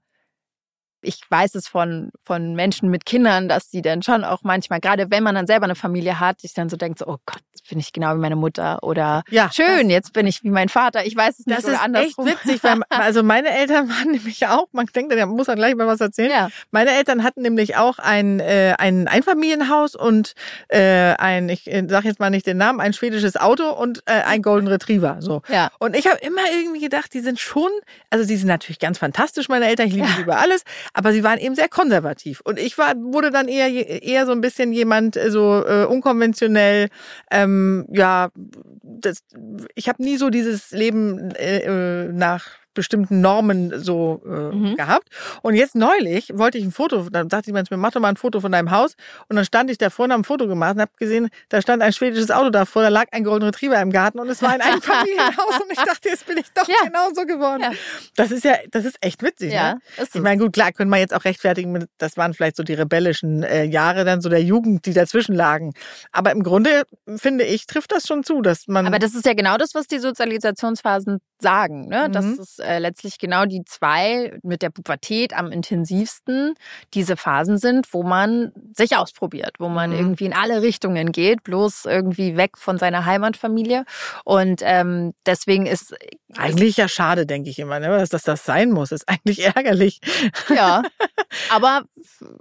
ich 1.00 1.20
weiß 1.28 1.54
es 1.54 1.68
von, 1.68 2.10
von 2.24 2.54
Menschen 2.54 2.90
mit 2.90 3.06
Kindern, 3.06 3.48
dass 3.48 3.70
die 3.70 3.82
dann 3.82 4.02
schon 4.02 4.24
auch 4.24 4.40
manchmal, 4.42 4.80
gerade 4.80 5.10
wenn 5.10 5.22
man 5.22 5.34
dann 5.34 5.46
selber 5.46 5.64
eine 5.64 5.74
Familie 5.74 6.18
hat, 6.18 6.40
sich 6.40 6.54
dann 6.54 6.68
so 6.68 6.76
denkt, 6.76 6.98
so, 6.98 7.06
oh 7.06 7.18
Gott, 7.24 7.40
jetzt 7.54 7.68
bin 7.68 7.78
ich 7.78 7.92
genau 7.92 8.14
wie 8.14 8.18
meine 8.18 8.36
Mutter 8.36 8.82
oder 8.82 9.22
ja, 9.30 9.50
schön, 9.52 9.90
jetzt 9.90 10.12
bin 10.12 10.26
ich 10.26 10.42
wie 10.42 10.50
mein 10.50 10.68
Vater. 10.68 11.06
Ich 11.06 11.16
weiß 11.16 11.38
es 11.38 11.46
nicht 11.46 11.58
das 11.58 11.64
oder 11.64 11.74
ist 11.74 11.82
andersrum. 11.82 12.26
echt 12.26 12.46
witzig, 12.46 12.64
weil 12.64 12.80
also 12.88 13.22
meine 13.22 13.50
Eltern 13.50 13.88
waren 13.90 14.10
nämlich 14.10 14.46
auch, 14.46 14.66
man 14.72 14.86
denkt, 14.86 15.12
der 15.12 15.26
muss 15.26 15.46
dann 15.46 15.56
gleich 15.56 15.74
mal 15.76 15.86
was 15.86 16.00
erzählen. 16.00 16.30
Ja. 16.30 16.48
Meine 16.70 16.90
Eltern 16.90 17.22
hatten 17.22 17.42
nämlich 17.42 17.76
auch 17.76 17.98
ein, 17.98 18.40
äh, 18.40 18.74
ein 18.78 19.06
Einfamilienhaus 19.06 19.94
und 19.94 20.34
äh, 20.68 21.14
ein, 21.14 21.48
ich 21.48 21.70
äh, 21.70 21.84
sag 21.88 22.04
jetzt 22.04 22.18
mal 22.18 22.30
nicht 22.30 22.46
den 22.46 22.56
Namen, 22.56 22.80
ein 22.80 22.92
schwedisches 22.92 23.36
Auto 23.36 23.70
und 23.70 24.02
äh, 24.06 24.22
ein 24.22 24.42
Golden 24.42 24.66
Retriever. 24.66 25.18
So. 25.20 25.42
Ja. 25.48 25.70
Und 25.78 25.94
ich 25.94 26.06
habe 26.06 26.18
immer 26.18 26.42
irgendwie 26.52 26.80
gedacht, 26.80 27.14
die 27.14 27.20
sind 27.20 27.38
schon, 27.38 27.70
also 28.10 28.26
die 28.26 28.36
sind 28.36 28.48
natürlich 28.48 28.80
ganz 28.80 28.98
fantastisch, 28.98 29.48
meine 29.48 29.66
Eltern, 29.66 29.88
ich 29.88 29.94
liebe 29.94 30.08
sie 30.08 30.22
über 30.22 30.38
alles 30.38 30.64
aber 30.92 31.12
sie 31.12 31.24
waren 31.24 31.38
eben 31.38 31.54
sehr 31.54 31.68
konservativ. 31.68 32.40
Und 32.44 32.58
ich 32.58 32.78
war, 32.78 32.94
wurde 32.96 33.30
dann 33.30 33.48
eher, 33.48 33.68
eher 34.02 34.26
so 34.26 34.32
ein 34.32 34.40
bisschen 34.40 34.72
jemand, 34.72 35.16
äh, 35.16 35.30
so 35.30 35.64
äh, 35.66 35.84
unkonventionell, 35.84 36.88
ähm, 37.30 37.86
ja, 37.90 38.30
das, 38.82 39.24
ich 39.74 39.88
habe 39.88 40.02
nie 40.02 40.16
so 40.16 40.30
dieses 40.30 40.70
Leben 40.70 41.30
äh, 41.32 41.58
äh 41.58 42.12
nach 42.12 42.58
bestimmten 42.78 43.20
Normen 43.20 43.72
so 43.82 44.22
äh, 44.24 44.28
mhm. 44.28 44.76
gehabt. 44.76 45.08
Und 45.42 45.56
jetzt 45.56 45.74
neulich 45.74 46.30
wollte 46.32 46.58
ich 46.58 46.64
ein 46.64 46.70
Foto, 46.70 47.10
dann 47.10 47.28
sagte 47.28 47.48
jemand 47.48 47.72
mir, 47.72 47.76
mach 47.76 47.90
doch 47.90 48.00
mal 48.00 48.08
ein 48.08 48.16
Foto 48.16 48.40
von 48.40 48.52
deinem 48.52 48.70
Haus. 48.70 48.94
Und 49.28 49.34
dann 49.34 49.44
stand 49.44 49.68
ich 49.68 49.78
da 49.78 49.90
vorne 49.90 50.14
am 50.14 50.22
Foto 50.22 50.46
gemacht 50.46 50.76
und 50.76 50.82
habe 50.82 50.92
gesehen, 50.96 51.28
da 51.48 51.60
stand 51.60 51.82
ein 51.82 51.92
schwedisches 51.92 52.30
Auto 52.30 52.50
davor, 52.50 52.82
da 52.82 52.88
lag 52.88 53.06
ein 53.10 53.24
Golden 53.24 53.46
Retriever 53.46 53.82
im 53.82 53.90
Garten 53.90 54.20
und 54.20 54.28
es 54.28 54.42
war 54.42 54.50
ein 54.50 54.60
Einfamilienhaus 54.60 55.60
und 55.60 55.72
ich 55.72 55.78
dachte, 55.78 56.08
jetzt 56.08 56.24
bin 56.26 56.38
ich 56.38 56.46
doch 56.54 56.68
ja. 56.68 56.76
genauso 56.84 57.26
geworden. 57.26 57.62
Ja. 57.62 57.72
Das 58.14 58.30
ist 58.30 58.44
ja, 58.44 58.54
das 58.70 58.84
ist 58.84 58.96
echt 59.00 59.24
witzig. 59.24 59.52
Ja, 59.52 59.74
ne? 59.74 59.80
ist 59.96 60.14
ich 60.14 60.22
meine, 60.22 60.40
gut, 60.40 60.52
klar, 60.52 60.70
können 60.70 60.90
wir 60.90 60.98
jetzt 60.98 61.14
auch 61.14 61.24
rechtfertigen, 61.24 61.86
das 61.98 62.16
waren 62.16 62.32
vielleicht 62.32 62.54
so 62.54 62.62
die 62.62 62.74
rebellischen 62.74 63.42
äh, 63.42 63.64
Jahre 63.64 64.04
dann 64.04 64.20
so 64.20 64.28
der 64.28 64.42
Jugend, 64.42 64.86
die 64.86 64.92
dazwischen 64.92 65.34
lagen. 65.34 65.72
Aber 66.12 66.30
im 66.30 66.44
Grunde 66.44 66.84
finde 67.16 67.42
ich, 67.42 67.66
trifft 67.66 67.90
das 67.90 68.06
schon 68.06 68.22
zu, 68.22 68.40
dass 68.40 68.68
man. 68.68 68.86
Aber 68.86 69.00
das 69.00 69.16
ist 69.16 69.26
ja 69.26 69.34
genau 69.34 69.56
das, 69.56 69.74
was 69.74 69.88
die 69.88 69.98
Sozialisationsphasen 69.98 71.18
sagen. 71.40 71.88
Ne? 71.88 72.08
Mhm. 72.08 72.12
Das 72.12 72.24
ist 72.24 72.60
äh, 72.68 72.78
letztlich 72.78 73.18
genau 73.18 73.46
die 73.46 73.64
zwei 73.64 74.38
mit 74.42 74.62
der 74.62 74.70
Pubertät 74.70 75.32
am 75.32 75.50
intensivsten 75.50 76.54
diese 76.92 77.16
Phasen 77.16 77.56
sind, 77.56 77.92
wo 77.94 78.02
man 78.02 78.52
sich 78.76 78.96
ausprobiert, 78.96 79.56
wo 79.58 79.68
man 79.68 79.90
mhm. 79.90 79.96
irgendwie 79.96 80.26
in 80.26 80.34
alle 80.34 80.60
Richtungen 80.60 81.12
geht, 81.12 81.42
bloß 81.42 81.86
irgendwie 81.86 82.36
weg 82.36 82.58
von 82.58 82.78
seiner 82.78 83.06
Heimatfamilie. 83.06 83.84
Und 84.24 84.60
ähm, 84.62 85.14
deswegen 85.24 85.66
ist 85.66 85.94
eigentlich 86.36 86.76
ja 86.76 86.88
schade, 86.88 87.24
denke 87.24 87.48
ich 87.48 87.58
immer, 87.58 87.80
ne? 87.80 87.88
dass 87.88 88.10
das 88.10 88.22
das 88.22 88.44
sein 88.44 88.70
muss. 88.70 88.92
Ist 88.92 89.08
eigentlich 89.08 89.44
ärgerlich. 89.56 90.00
Ja, 90.54 90.82
aber 91.50 91.84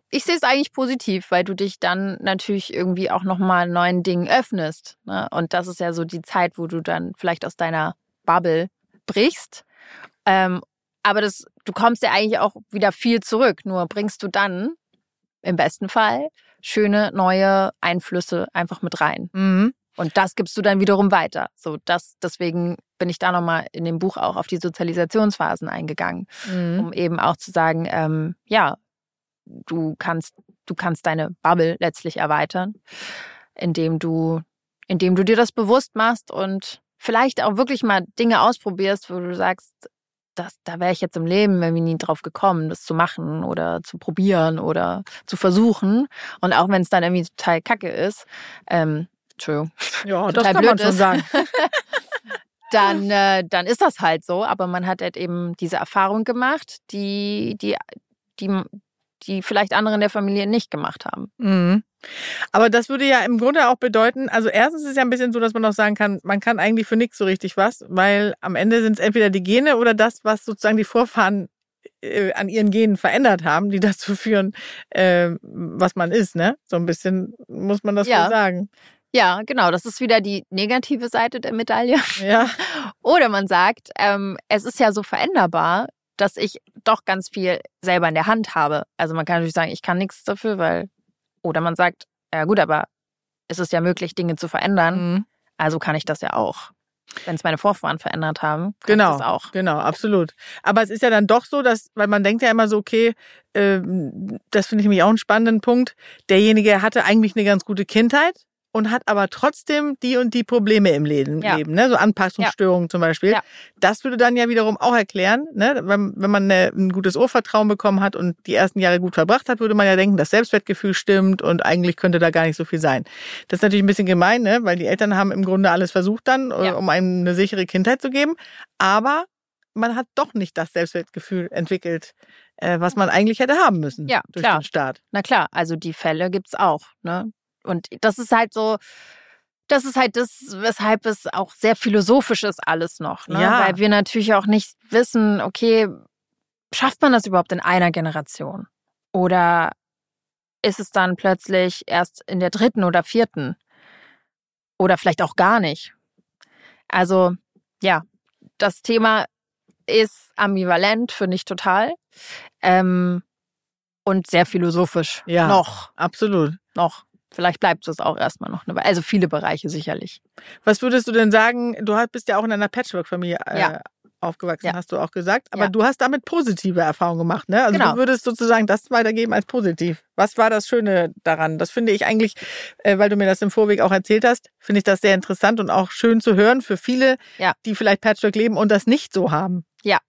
ich 0.09 0.25
sehe 0.25 0.35
es 0.35 0.43
eigentlich 0.43 0.73
positiv, 0.73 1.31
weil 1.31 1.43
du 1.43 1.55
dich 1.55 1.79
dann 1.79 2.17
natürlich 2.21 2.73
irgendwie 2.73 3.09
auch 3.09 3.23
nochmal 3.23 3.67
neuen 3.67 4.03
Dingen 4.03 4.27
öffnest. 4.27 4.97
Ne? 5.05 5.27
Und 5.31 5.53
das 5.53 5.67
ist 5.67 5.79
ja 5.79 5.93
so 5.93 6.03
die 6.03 6.21
Zeit, 6.21 6.57
wo 6.57 6.67
du 6.67 6.81
dann 6.81 7.13
vielleicht 7.17 7.45
aus 7.45 7.55
deiner 7.55 7.95
Bubble 8.25 8.67
brichst. 9.05 9.63
Ähm, 10.27 10.61
aber 11.01 11.21
das, 11.21 11.45
du 11.63 11.71
kommst 11.71 12.03
ja 12.03 12.11
eigentlich 12.11 12.37
auch 12.39 12.53
wieder 12.69 12.91
viel 12.91 13.21
zurück. 13.21 13.61
Nur 13.63 13.87
bringst 13.87 14.21
du 14.21 14.27
dann 14.27 14.73
im 15.41 15.55
besten 15.55 15.87
Fall 15.89 16.27
schöne 16.61 17.11
neue 17.13 17.71
Einflüsse 17.79 18.47
einfach 18.53 18.81
mit 18.81 18.99
rein. 18.99 19.29
Mhm. 19.31 19.73
Und 19.95 20.15
das 20.17 20.35
gibst 20.35 20.55
du 20.57 20.61
dann 20.61 20.79
wiederum 20.79 21.11
weiter. 21.11 21.47
So, 21.55 21.77
das, 21.85 22.17
deswegen 22.21 22.75
bin 22.99 23.09
ich 23.09 23.19
da 23.19 23.31
nochmal 23.31 23.67
in 23.71 23.85
dem 23.85 23.99
Buch 23.99 24.17
auch 24.17 24.35
auf 24.35 24.47
die 24.47 24.57
Sozialisationsphasen 24.57 25.69
eingegangen, 25.69 26.27
mhm. 26.51 26.79
um 26.79 26.93
eben 26.93 27.19
auch 27.19 27.37
zu 27.37 27.51
sagen, 27.51 27.87
ähm, 27.89 28.35
ja, 28.45 28.77
du 29.45 29.95
kannst, 29.97 30.35
du 30.65 30.75
kannst 30.75 31.05
deine 31.05 31.31
Bubble 31.41 31.77
letztlich 31.79 32.17
erweitern, 32.17 32.75
indem 33.55 33.97
du, 33.97 34.41
indem 34.87 35.15
du 35.15 35.23
dir 35.23 35.35
das 35.35 35.51
bewusst 35.51 35.95
machst 35.95 36.31
und 36.31 36.81
vielleicht 36.97 37.41
auch 37.41 37.57
wirklich 37.57 37.81
mal 37.81 38.05
Dinge 38.19 38.41
ausprobierst, 38.41 39.09
wo 39.09 39.19
du 39.19 39.33
sagst, 39.35 39.71
das, 40.37 40.55
da 40.63 40.79
wäre 40.79 40.91
ich 40.91 41.01
jetzt 41.01 41.17
im 41.17 41.25
Leben 41.25 41.61
irgendwie 41.61 41.81
nie 41.81 41.97
drauf 41.97 42.21
gekommen, 42.21 42.69
das 42.69 42.83
zu 42.83 42.93
machen 42.93 43.43
oder 43.43 43.81
zu 43.83 43.97
probieren 43.97 44.59
oder 44.59 45.03
zu 45.25 45.35
versuchen. 45.37 46.07
Und 46.41 46.53
auch 46.53 46.69
wenn 46.69 46.81
es 46.81 46.89
dann 46.89 47.03
irgendwie 47.03 47.27
total 47.35 47.61
kacke 47.61 47.89
ist, 47.89 48.25
ähm, 48.69 49.07
Entschuldigung. 49.31 49.71
Ja, 50.05 50.31
das 50.31 50.43
kann 50.43 50.65
man 50.65 50.77
schon 50.77 50.89
ist, 50.89 50.97
sagen. 50.97 51.23
dann, 52.71 53.09
äh, 53.09 53.43
dann 53.47 53.65
ist 53.65 53.81
das 53.81 53.99
halt 53.99 54.25
so. 54.25 54.43
Aber 54.43 54.67
man 54.67 54.85
hat 54.85 55.01
halt 55.01 55.17
eben 55.17 55.55
diese 55.57 55.77
Erfahrung 55.77 56.23
gemacht, 56.23 56.77
die, 56.91 57.57
die, 57.59 57.75
die, 58.39 58.61
die 59.23 59.41
vielleicht 59.41 59.73
andere 59.73 59.95
in 59.95 60.01
der 60.01 60.09
Familie 60.09 60.47
nicht 60.47 60.71
gemacht 60.71 61.05
haben. 61.05 61.31
Mhm. 61.37 61.83
Aber 62.51 62.69
das 62.69 62.89
würde 62.89 63.05
ja 63.05 63.19
im 63.19 63.37
Grunde 63.37 63.69
auch 63.69 63.75
bedeuten, 63.75 64.29
also 64.29 64.49
erstens 64.49 64.83
ist 64.83 64.91
es 64.91 64.95
ja 64.95 65.01
ein 65.01 65.09
bisschen 65.09 65.33
so, 65.33 65.39
dass 65.39 65.53
man 65.53 65.65
auch 65.65 65.73
sagen 65.73 65.95
kann, 65.95 66.19
man 66.23 66.39
kann 66.39 66.59
eigentlich 66.59 66.87
für 66.87 66.95
nichts 66.95 67.17
so 67.17 67.25
richtig 67.25 67.57
was, 67.57 67.83
weil 67.87 68.33
am 68.41 68.55
Ende 68.55 68.81
sind 68.81 68.93
es 68.93 68.99
entweder 68.99 69.29
die 69.29 69.43
Gene 69.43 69.77
oder 69.77 69.93
das, 69.93 70.23
was 70.23 70.45
sozusagen 70.45 70.77
die 70.77 70.83
Vorfahren 70.83 71.49
äh, 72.01 72.33
an 72.33 72.49
ihren 72.49 72.71
Genen 72.71 72.97
verändert 72.97 73.43
haben, 73.43 73.69
die 73.69 73.79
dazu 73.79 74.15
führen, 74.15 74.53
äh, 74.89 75.31
was 75.41 75.95
man 75.95 76.11
ist, 76.11 76.35
ne? 76.35 76.57
So 76.65 76.75
ein 76.75 76.85
bisschen 76.85 77.33
muss 77.47 77.83
man 77.83 77.95
das 77.95 78.07
ja. 78.07 78.25
wohl 78.25 78.29
sagen. 78.29 78.69
Ja, 79.13 79.41
genau. 79.45 79.71
Das 79.71 79.85
ist 79.85 79.99
wieder 79.99 80.21
die 80.21 80.43
negative 80.49 81.09
Seite 81.09 81.39
der 81.39 81.53
Medaille. 81.53 81.97
Ja. 82.21 82.49
Oder 83.01 83.29
man 83.29 83.47
sagt, 83.47 83.89
ähm, 83.97 84.37
es 84.49 84.65
ist 84.65 84.79
ja 84.79 84.91
so 84.91 85.01
veränderbar, 85.01 85.87
dass 86.17 86.35
ich 86.35 86.57
doch 86.83 87.05
ganz 87.05 87.29
viel 87.29 87.59
selber 87.81 88.09
in 88.09 88.15
der 88.15 88.27
Hand 88.27 88.53
habe. 88.53 88.83
Also 88.97 89.15
man 89.15 89.25
kann 89.25 89.37
natürlich 89.37 89.53
sagen, 89.53 89.71
ich 89.71 89.81
kann 89.81 89.97
nichts 89.97 90.23
dafür, 90.23 90.57
weil. 90.57 90.89
Oder 91.47 91.61
man 91.61 91.75
sagt, 91.75 92.05
ja 92.33 92.45
gut, 92.45 92.59
aber 92.59 92.85
es 93.47 93.59
ist 93.59 93.71
ja 93.71 93.81
möglich, 93.81 94.15
Dinge 94.15 94.35
zu 94.35 94.47
verändern. 94.47 95.13
Mhm. 95.13 95.25
Also 95.57 95.79
kann 95.79 95.95
ich 95.95 96.05
das 96.05 96.21
ja 96.21 96.33
auch. 96.33 96.71
Wenn 97.25 97.35
es 97.35 97.43
meine 97.43 97.57
Vorfahren 97.57 97.99
verändert 97.99 98.41
haben, 98.41 98.75
kann 98.81 98.97
genau, 98.97 99.13
ich 99.13 99.17
das 99.19 99.27
auch. 99.27 99.51
Genau, 99.51 99.77
absolut. 99.77 100.33
Aber 100.61 100.83
es 100.83 100.89
ist 100.89 101.01
ja 101.01 101.09
dann 101.09 101.25
doch 101.25 101.45
so, 101.45 101.61
dass, 101.61 101.89
weil 101.95 102.07
man 102.07 102.23
denkt 102.23 102.43
ja 102.43 102.51
immer 102.51 102.67
so, 102.67 102.77
okay, 102.77 103.13
äh, 103.53 103.79
das 104.51 104.67
finde 104.67 104.81
ich 104.81 104.85
nämlich 104.85 105.03
auch 105.03 105.09
einen 105.09 105.17
spannenden 105.17 105.61
Punkt. 105.61 105.95
Derjenige 106.29 106.81
hatte 106.81 107.05
eigentlich 107.05 107.35
eine 107.35 107.45
ganz 107.45 107.63
gute 107.63 107.85
Kindheit, 107.85 108.45
und 108.77 108.91
hat 108.91 109.01
aber 109.07 109.27
trotzdem 109.27 109.97
die 110.03 110.17
und 110.17 110.35
die 110.35 110.43
Probleme 110.43 110.91
im 110.91 111.03
Leben, 111.03 111.41
ja. 111.41 111.55
Leben 111.55 111.73
ne? 111.73 111.89
so 111.89 111.95
Anpassungsstörungen 111.95 112.85
ja. 112.85 112.89
zum 112.89 113.01
Beispiel. 113.01 113.31
Ja. 113.31 113.41
Das 113.79 114.03
würde 114.03 114.17
dann 114.17 114.35
ja 114.35 114.47
wiederum 114.49 114.77
auch 114.77 114.95
erklären, 114.95 115.47
ne? 115.55 115.81
wenn, 115.83 116.13
wenn 116.15 116.29
man 116.29 116.43
eine, 116.43 116.71
ein 116.75 116.91
gutes 116.91 117.15
Urvertrauen 117.15 117.67
bekommen 117.67 118.01
hat 118.01 118.15
und 118.15 118.37
die 118.45 118.53
ersten 118.53 118.79
Jahre 118.79 118.99
gut 118.99 119.15
verbracht 119.15 119.49
hat, 119.49 119.59
würde 119.59 119.73
man 119.73 119.87
ja 119.87 119.95
denken, 119.95 120.15
das 120.15 120.29
Selbstwertgefühl 120.29 120.93
stimmt 120.93 121.41
und 121.41 121.65
eigentlich 121.65 121.95
könnte 121.95 122.19
da 122.19 122.29
gar 122.29 122.45
nicht 122.45 122.55
so 122.55 122.65
viel 122.65 122.79
sein. 122.79 123.03
Das 123.47 123.57
ist 123.57 123.63
natürlich 123.63 123.83
ein 123.83 123.87
bisschen 123.87 124.05
gemein, 124.05 124.43
ne? 124.43 124.59
weil 124.61 124.77
die 124.77 124.85
Eltern 124.85 125.15
haben 125.15 125.31
im 125.31 125.43
Grunde 125.43 125.71
alles 125.71 125.91
versucht 125.91 126.27
dann, 126.27 126.51
äh, 126.51 126.71
um 126.71 126.87
einem 126.89 127.21
eine 127.21 127.33
sichere 127.33 127.65
Kindheit 127.65 127.99
zu 127.99 128.11
geben, 128.11 128.35
aber 128.77 129.25
man 129.73 129.95
hat 129.95 130.07
doch 130.15 130.33
nicht 130.33 130.57
das 130.57 130.73
Selbstwertgefühl 130.73 131.47
entwickelt, 131.51 132.13
äh, 132.57 132.79
was 132.79 132.95
man 132.95 133.09
eigentlich 133.09 133.39
hätte 133.39 133.53
haben 133.53 133.79
müssen 133.79 134.07
ja, 134.07 134.21
durch 134.31 134.43
klar. 134.43 134.59
den 134.59 134.63
Staat. 134.63 135.01
Na 135.11 135.21
klar, 135.21 135.47
also 135.51 135.75
die 135.75 135.93
Fälle 135.93 136.29
gibt's 136.29 136.55
auch. 136.55 136.81
Ne? 137.01 137.31
Und 137.67 137.87
das 138.01 138.17
ist 138.17 138.31
halt 138.31 138.53
so, 138.53 138.77
das 139.67 139.85
ist 139.85 139.95
halt 139.95 140.15
das, 140.15 140.45
weshalb 140.49 141.05
es 141.05 141.27
auch 141.31 141.51
sehr 141.51 141.75
philosophisch 141.75 142.43
ist 142.43 142.65
alles 142.67 142.99
noch. 142.99 143.27
Ne? 143.27 143.41
Ja. 143.41 143.65
Weil 143.65 143.77
wir 143.77 143.89
natürlich 143.89 144.33
auch 144.33 144.45
nicht 144.45 144.75
wissen, 144.89 145.41
okay, 145.41 145.87
schafft 146.73 147.01
man 147.01 147.11
das 147.11 147.25
überhaupt 147.25 147.51
in 147.51 147.59
einer 147.59 147.91
Generation? 147.91 148.67
Oder 149.13 149.71
ist 150.61 150.79
es 150.79 150.91
dann 150.91 151.15
plötzlich 151.15 151.83
erst 151.87 152.23
in 152.27 152.39
der 152.39 152.49
dritten 152.49 152.83
oder 152.83 153.03
vierten? 153.03 153.55
Oder 154.79 154.97
vielleicht 154.97 155.21
auch 155.21 155.35
gar 155.35 155.59
nicht. 155.59 155.93
Also, 156.87 157.33
ja, 157.81 158.03
das 158.57 158.81
Thema 158.81 159.25
ist 159.87 160.31
ambivalent, 160.35 161.11
finde 161.11 161.35
ich 161.35 161.45
total. 161.45 161.93
Ähm, 162.61 163.23
und 164.03 164.27
sehr 164.27 164.45
philosophisch. 164.45 165.23
Ja. 165.25 165.47
Noch. 165.47 165.91
Absolut. 165.95 166.53
Noch. 166.75 167.05
Vielleicht 167.37 167.59
bleibt 167.59 167.87
es 167.87 167.99
auch 167.99 168.17
erstmal 168.17 168.49
noch. 168.49 168.65
Eine, 168.65 168.83
also 168.83 169.03
viele 169.03 169.27
Bereiche 169.27 169.69
sicherlich. 169.69 170.23
Was 170.63 170.81
würdest 170.81 171.07
du 171.07 171.11
denn 171.11 171.31
sagen? 171.31 171.75
Du 171.85 171.95
bist 172.11 172.27
ja 172.29 172.39
auch 172.39 172.43
in 172.43 172.51
einer 172.51 172.67
Patchwork-Familie 172.67 173.37
äh, 173.45 173.59
ja. 173.59 173.81
aufgewachsen, 174.21 174.65
ja. 174.65 174.73
hast 174.73 174.91
du 174.91 174.97
auch 174.97 175.11
gesagt. 175.11 175.49
Aber 175.51 175.65
ja. 175.65 175.69
du 175.69 175.83
hast 175.83 176.01
damit 176.01 176.25
positive 176.25 176.81
Erfahrungen 176.81 177.19
gemacht, 177.19 177.47
ne? 177.47 177.63
Also 177.63 177.77
genau. 177.77 177.91
du 177.91 177.99
würdest 177.99 178.23
sozusagen 178.23 178.65
das 178.65 178.89
weitergeben 178.89 179.33
als 179.33 179.45
positiv. 179.45 180.03
Was 180.15 180.35
war 180.39 180.49
das 180.49 180.65
Schöne 180.65 181.13
daran? 181.23 181.59
Das 181.59 181.69
finde 181.69 181.91
ich 181.91 182.07
eigentlich, 182.07 182.33
äh, 182.79 182.97
weil 182.97 183.09
du 183.09 183.17
mir 183.17 183.27
das 183.27 183.43
im 183.43 183.51
Vorweg 183.51 183.81
auch 183.81 183.91
erzählt 183.91 184.25
hast, 184.25 184.49
finde 184.57 184.79
ich 184.79 184.83
das 184.83 185.01
sehr 185.01 185.13
interessant 185.13 185.59
und 185.59 185.69
auch 185.69 185.91
schön 185.91 186.21
zu 186.21 186.33
hören 186.33 186.63
für 186.63 186.75
viele, 186.75 187.17
die 187.67 187.75
vielleicht 187.75 188.01
Patchwork 188.01 188.35
leben 188.35 188.57
und 188.57 188.69
das 188.69 188.87
nicht 188.87 189.13
so 189.13 189.29
haben. 189.29 189.63
Ja. 189.83 189.99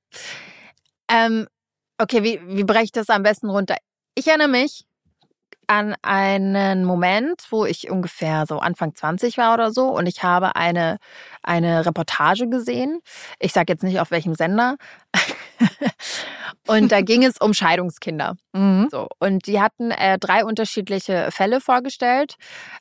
Ähm, 1.10 1.46
okay, 1.98 2.22
wie, 2.22 2.40
wie 2.46 2.64
breche 2.64 2.84
ich 2.84 2.92
das 2.92 3.10
am 3.10 3.22
besten 3.22 3.50
runter? 3.50 3.76
Ich 4.14 4.26
erinnere 4.26 4.48
mich, 4.48 4.87
an 5.68 5.94
einen 6.02 6.84
Moment, 6.84 7.44
wo 7.50 7.64
ich 7.64 7.90
ungefähr 7.90 8.46
so 8.46 8.58
Anfang 8.58 8.94
20 8.94 9.38
war 9.38 9.54
oder 9.54 9.70
so 9.70 9.88
und 9.88 10.06
ich 10.06 10.22
habe 10.22 10.56
eine, 10.56 10.98
eine 11.42 11.86
Reportage 11.86 12.48
gesehen. 12.48 13.00
Ich 13.38 13.52
sage 13.52 13.72
jetzt 13.72 13.84
nicht 13.84 14.00
auf 14.00 14.10
welchem 14.10 14.34
Sender. 14.34 14.76
und 16.66 16.92
da 16.92 17.00
ging 17.00 17.24
es 17.24 17.38
um 17.38 17.54
Scheidungskinder. 17.54 18.36
Mhm. 18.52 18.88
So, 18.90 19.08
und 19.18 19.46
die 19.46 19.60
hatten 19.60 19.90
äh, 19.90 20.18
drei 20.18 20.44
unterschiedliche 20.44 21.28
Fälle 21.30 21.60
vorgestellt. 21.60 22.36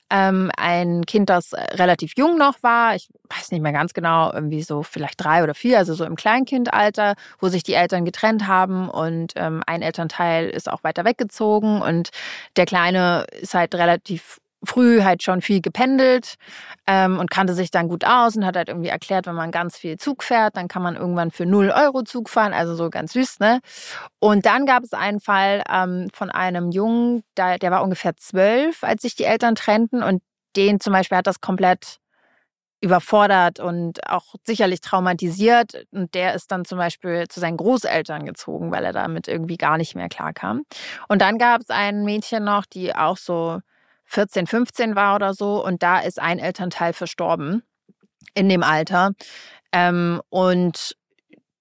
Ähm, 0.10 0.52
ein 0.58 1.06
Kind, 1.06 1.30
das 1.30 1.54
relativ 1.54 2.14
jung 2.18 2.38
noch 2.38 2.62
war, 2.64 2.96
ich 2.96 3.10
weiß 3.30 3.52
nicht 3.52 3.62
mehr 3.62 3.74
ganz 3.74 3.94
genau, 3.94 4.32
irgendwie 4.32 4.64
so 4.64 4.84
vielleicht 4.84 5.24
drei 5.24 5.44
oder 5.44 5.54
vier, 5.54 5.78
also 5.78 5.94
so 5.94 6.06
im 6.06 6.16
Kleinkindalter, 6.16 7.16
wo 7.40 7.50
sich 7.50 7.64
die 7.64 7.74
Eltern 7.74 8.06
getrennt 8.06 8.48
haben 8.48 8.90
und 8.90 9.34
ähm, 9.36 9.64
ein 9.68 9.82
Elternteil 9.82 10.50
ist 10.50 10.70
auch 10.72 10.84
weiter 10.84 11.06
weggezogen 11.06 11.82
und 11.82 12.10
der 12.56 12.66
Kleine 12.66 13.26
ist 13.42 13.54
halt 13.54 13.76
relativ 13.76 14.40
früh 14.68 15.02
halt 15.04 15.24
schon 15.24 15.42
viel 15.42 15.62
gependelt 15.62 16.36
ähm, 16.86 17.20
und 17.20 17.32
kannte 17.32 17.54
sich 17.54 17.72
dann 17.72 17.88
gut 17.88 18.06
aus 18.06 18.36
und 18.36 18.46
hat 18.46 18.56
halt 18.56 18.70
irgendwie 18.70 18.90
erklärt, 18.90 19.26
wenn 19.26 19.36
man 19.36 19.52
ganz 19.52 19.78
viel 19.78 19.98
Zug 19.98 20.24
fährt, 20.24 20.58
dann 20.58 20.68
kann 20.68 20.82
man 20.82 20.96
irgendwann 20.96 21.32
für 21.32 21.46
0 21.46 21.72
Euro 21.72 22.04
Zug 22.04 22.30
fahren, 22.30 22.54
also 22.54 22.76
so 22.76 22.90
ganz 22.90 23.14
süß, 23.14 23.40
ne? 23.40 23.60
Und 24.20 24.46
dann 24.46 24.66
gab 24.66 24.84
es 24.84 24.94
einen 24.94 25.20
Fall 25.20 25.64
ähm, 25.72 26.10
von 26.14 26.30
einem 26.30 26.72
Jungen, 26.72 27.24
der, 27.38 27.58
der 27.58 27.72
war 27.72 27.84
ungefähr 27.84 28.16
zwölf, 28.18 28.84
als 28.84 29.02
sich 29.02 29.16
die 29.16 29.24
Eltern 29.24 29.56
trennten 29.56 30.04
und 30.04 30.22
den 30.56 30.80
zum 30.80 30.94
Beispiel 30.94 31.18
hat 31.18 31.28
das 31.28 31.42
komplett 31.42 32.00
überfordert 32.82 33.60
und 33.60 34.08
auch 34.08 34.36
sicherlich 34.46 34.82
traumatisiert. 34.82 35.86
Und 35.92 36.14
der 36.14 36.36
ist 36.36 36.52
dann 36.52 36.66
zum 36.66 36.78
Beispiel 36.78 37.28
zu 37.28 37.40
seinen 37.40 37.58
Großeltern 37.58 38.26
gezogen, 38.26 38.72
weil 38.72 38.84
er 38.84 38.94
damit 38.94 39.28
irgendwie 39.28 39.58
gar 39.58 39.78
nicht 39.78 39.96
mehr 39.96 40.10
klarkam. 40.10 40.64
Und 41.08 41.22
dann 41.22 41.38
gab 41.38 41.62
es 41.62 41.70
ein 41.70 42.04
Mädchen 42.04 42.44
noch, 42.44 42.66
die 42.66 42.96
auch 42.96 43.18
so 43.18 43.62
14, 44.08 44.48
15 44.48 44.96
war 44.96 45.16
oder 45.16 45.34
so. 45.34 45.64
Und 45.64 45.84
da 45.84 46.00
ist 46.00 46.20
ein 46.20 46.40
Elternteil 46.40 46.94
verstorben 46.94 47.64
in 48.34 48.50
dem 48.50 48.64
Alter. 48.64 49.12
Ähm, 49.72 50.22
und 50.30 50.96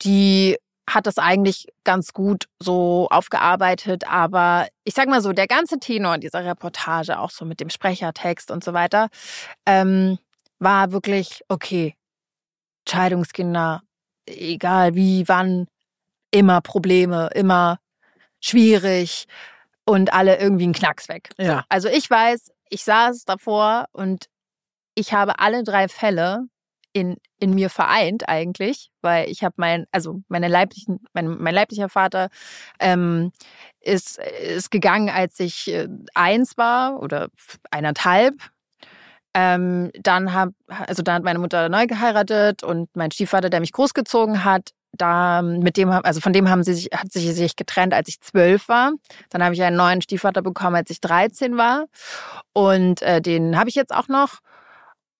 die 0.02 0.56
hat 0.88 1.06
das 1.06 1.18
eigentlich 1.18 1.66
ganz 1.82 2.12
gut 2.12 2.46
so 2.60 3.08
aufgearbeitet, 3.10 4.08
aber 4.08 4.68
ich 4.84 4.94
sag 4.94 5.08
mal 5.08 5.20
so, 5.20 5.32
der 5.32 5.48
ganze 5.48 5.80
Tenor 5.80 6.18
dieser 6.18 6.44
Reportage, 6.44 7.18
auch 7.18 7.30
so 7.30 7.44
mit 7.44 7.58
dem 7.58 7.70
Sprechertext 7.70 8.52
und 8.52 8.62
so 8.62 8.72
weiter, 8.72 9.08
ähm, 9.66 10.18
war 10.60 10.92
wirklich, 10.92 11.42
okay, 11.48 11.96
Scheidungskinder, 12.88 13.82
egal 14.26 14.94
wie, 14.94 15.26
wann, 15.26 15.66
immer 16.30 16.60
Probleme, 16.60 17.30
immer 17.34 17.78
schwierig 18.40 19.26
und 19.86 20.12
alle 20.12 20.38
irgendwie 20.38 20.64
einen 20.64 20.72
Knacks 20.74 21.08
weg. 21.08 21.30
Ja. 21.38 21.64
Also 21.68 21.88
ich 21.88 22.10
weiß, 22.10 22.52
ich 22.68 22.84
saß 22.84 23.24
davor 23.24 23.86
und 23.92 24.26
ich 24.94 25.12
habe 25.12 25.38
alle 25.38 25.62
drei 25.62 25.88
Fälle 25.88 26.48
in, 26.92 27.18
in 27.38 27.54
mir 27.54 27.68
vereint 27.68 28.28
eigentlich, 28.28 28.90
weil 29.02 29.28
ich 29.28 29.44
habe 29.44 29.54
mein, 29.58 29.86
also 29.92 30.22
meine 30.28 30.48
leiblichen, 30.48 31.04
mein, 31.12 31.28
mein 31.28 31.54
leiblicher 31.54 31.90
Vater 31.90 32.30
ähm, 32.80 33.32
ist, 33.80 34.18
ist 34.18 34.70
gegangen, 34.70 35.10
als 35.10 35.38
ich 35.38 35.68
äh, 35.68 35.88
eins 36.14 36.56
war 36.56 37.00
oder 37.00 37.28
eineinhalb. 37.70 38.34
Ähm, 39.34 39.90
dann 40.00 40.32
hab, 40.32 40.48
also 40.68 41.02
dann 41.02 41.16
hat 41.16 41.22
meine 41.22 41.38
Mutter 41.38 41.68
neu 41.68 41.86
geheiratet 41.86 42.62
und 42.62 42.88
mein 42.96 43.10
Stiefvater, 43.10 43.50
der 43.50 43.60
mich 43.60 43.72
großgezogen 43.72 44.44
hat, 44.44 44.70
da 45.00 45.42
mit 45.42 45.76
dem, 45.76 45.90
also 45.90 46.20
von 46.20 46.32
dem 46.32 46.48
haben 46.48 46.62
sie 46.62 46.74
sich, 46.74 46.88
hat 46.92 47.12
sich 47.12 47.34
sich 47.34 47.56
getrennt, 47.56 47.94
als 47.94 48.08
ich 48.08 48.20
zwölf 48.20 48.68
war. 48.68 48.92
Dann 49.30 49.42
habe 49.42 49.54
ich 49.54 49.62
einen 49.62 49.76
neuen 49.76 50.02
Stiefvater 50.02 50.42
bekommen, 50.42 50.76
als 50.76 50.90
ich 50.90 51.00
13 51.00 51.56
war. 51.56 51.86
Und 52.52 53.02
äh, 53.02 53.20
den 53.20 53.58
habe 53.58 53.68
ich 53.68 53.74
jetzt 53.74 53.94
auch 53.94 54.08
noch. 54.08 54.40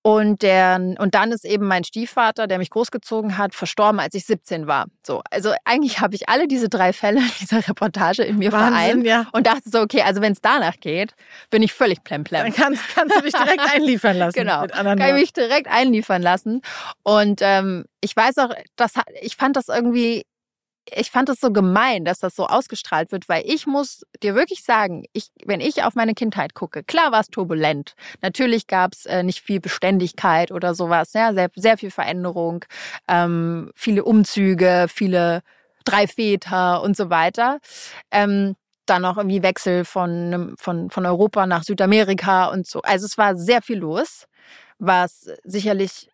Und, 0.06 0.42
der, 0.42 0.94
und 1.00 1.16
dann 1.16 1.32
ist 1.32 1.44
eben 1.44 1.66
mein 1.66 1.82
Stiefvater, 1.82 2.46
der 2.46 2.58
mich 2.58 2.70
großgezogen 2.70 3.38
hat, 3.38 3.56
verstorben, 3.56 3.98
als 3.98 4.14
ich 4.14 4.24
17 4.24 4.68
war. 4.68 4.86
So, 5.04 5.20
also 5.32 5.52
eigentlich 5.64 5.98
habe 5.98 6.14
ich 6.14 6.28
alle 6.28 6.46
diese 6.46 6.68
drei 6.68 6.92
Fälle 6.92 7.20
dieser 7.40 7.66
Reportage 7.66 8.22
in 8.22 8.38
mir 8.38 8.52
Wahnsinn, 8.52 9.02
vereint 9.02 9.04
ja. 9.04 9.26
und 9.32 9.48
dachte 9.48 9.68
so, 9.68 9.80
okay, 9.80 10.02
also 10.02 10.20
wenn 10.20 10.32
es 10.32 10.40
danach 10.40 10.78
geht, 10.78 11.16
bin 11.50 11.60
ich 11.64 11.72
völlig 11.72 12.04
plemplem. 12.04 12.44
Dann 12.44 12.52
kannst, 12.52 12.84
kannst 12.94 13.16
du 13.16 13.20
dich 13.20 13.32
direkt 13.32 13.62
einliefern 13.74 14.16
lassen. 14.16 14.38
Genau, 14.38 14.68
kann 14.68 15.00
ich 15.00 15.12
mich 15.12 15.32
direkt 15.32 15.66
einliefern 15.66 16.22
lassen. 16.22 16.62
Und 17.02 17.40
ähm, 17.42 17.86
ich 18.00 18.14
weiß 18.14 18.38
auch, 18.38 18.50
das, 18.76 18.92
ich 19.22 19.34
fand 19.34 19.56
das 19.56 19.66
irgendwie 19.66 20.22
ich 20.90 21.10
fand 21.10 21.28
es 21.28 21.40
so 21.40 21.50
gemein, 21.52 22.04
dass 22.04 22.20
das 22.20 22.36
so 22.36 22.46
ausgestrahlt 22.46 23.12
wird, 23.12 23.28
weil 23.28 23.42
ich 23.46 23.66
muss 23.66 24.06
dir 24.22 24.34
wirklich 24.34 24.62
sagen, 24.62 25.04
ich, 25.12 25.30
wenn 25.44 25.60
ich 25.60 25.82
auf 25.82 25.94
meine 25.94 26.14
Kindheit 26.14 26.54
gucke, 26.54 26.84
klar 26.84 27.12
war 27.12 27.20
es 27.20 27.28
turbulent. 27.28 27.94
Natürlich 28.22 28.66
gab 28.66 28.92
es 28.92 29.06
äh, 29.06 29.22
nicht 29.22 29.40
viel 29.40 29.60
Beständigkeit 29.60 30.52
oder 30.52 30.74
sowas, 30.74 31.12
ja, 31.12 31.32
sehr, 31.34 31.50
sehr 31.56 31.78
viel 31.78 31.90
Veränderung, 31.90 32.64
ähm, 33.08 33.70
viele 33.74 34.04
Umzüge, 34.04 34.86
viele 34.88 35.42
drei 35.84 36.06
Väter 36.06 36.82
und 36.82 36.96
so 36.96 37.10
weiter. 37.10 37.58
Ähm, 38.10 38.56
dann 38.86 39.02
noch 39.02 39.16
irgendwie 39.16 39.42
Wechsel 39.42 39.84
von, 39.84 40.54
von, 40.58 40.90
von 40.90 41.06
Europa 41.06 41.46
nach 41.46 41.64
Südamerika 41.64 42.46
und 42.46 42.66
so. 42.66 42.82
Also 42.82 43.06
es 43.06 43.18
war 43.18 43.34
sehr 43.34 43.62
viel 43.62 43.78
los, 43.78 44.26
was 44.78 45.28
sicherlich 45.42 46.08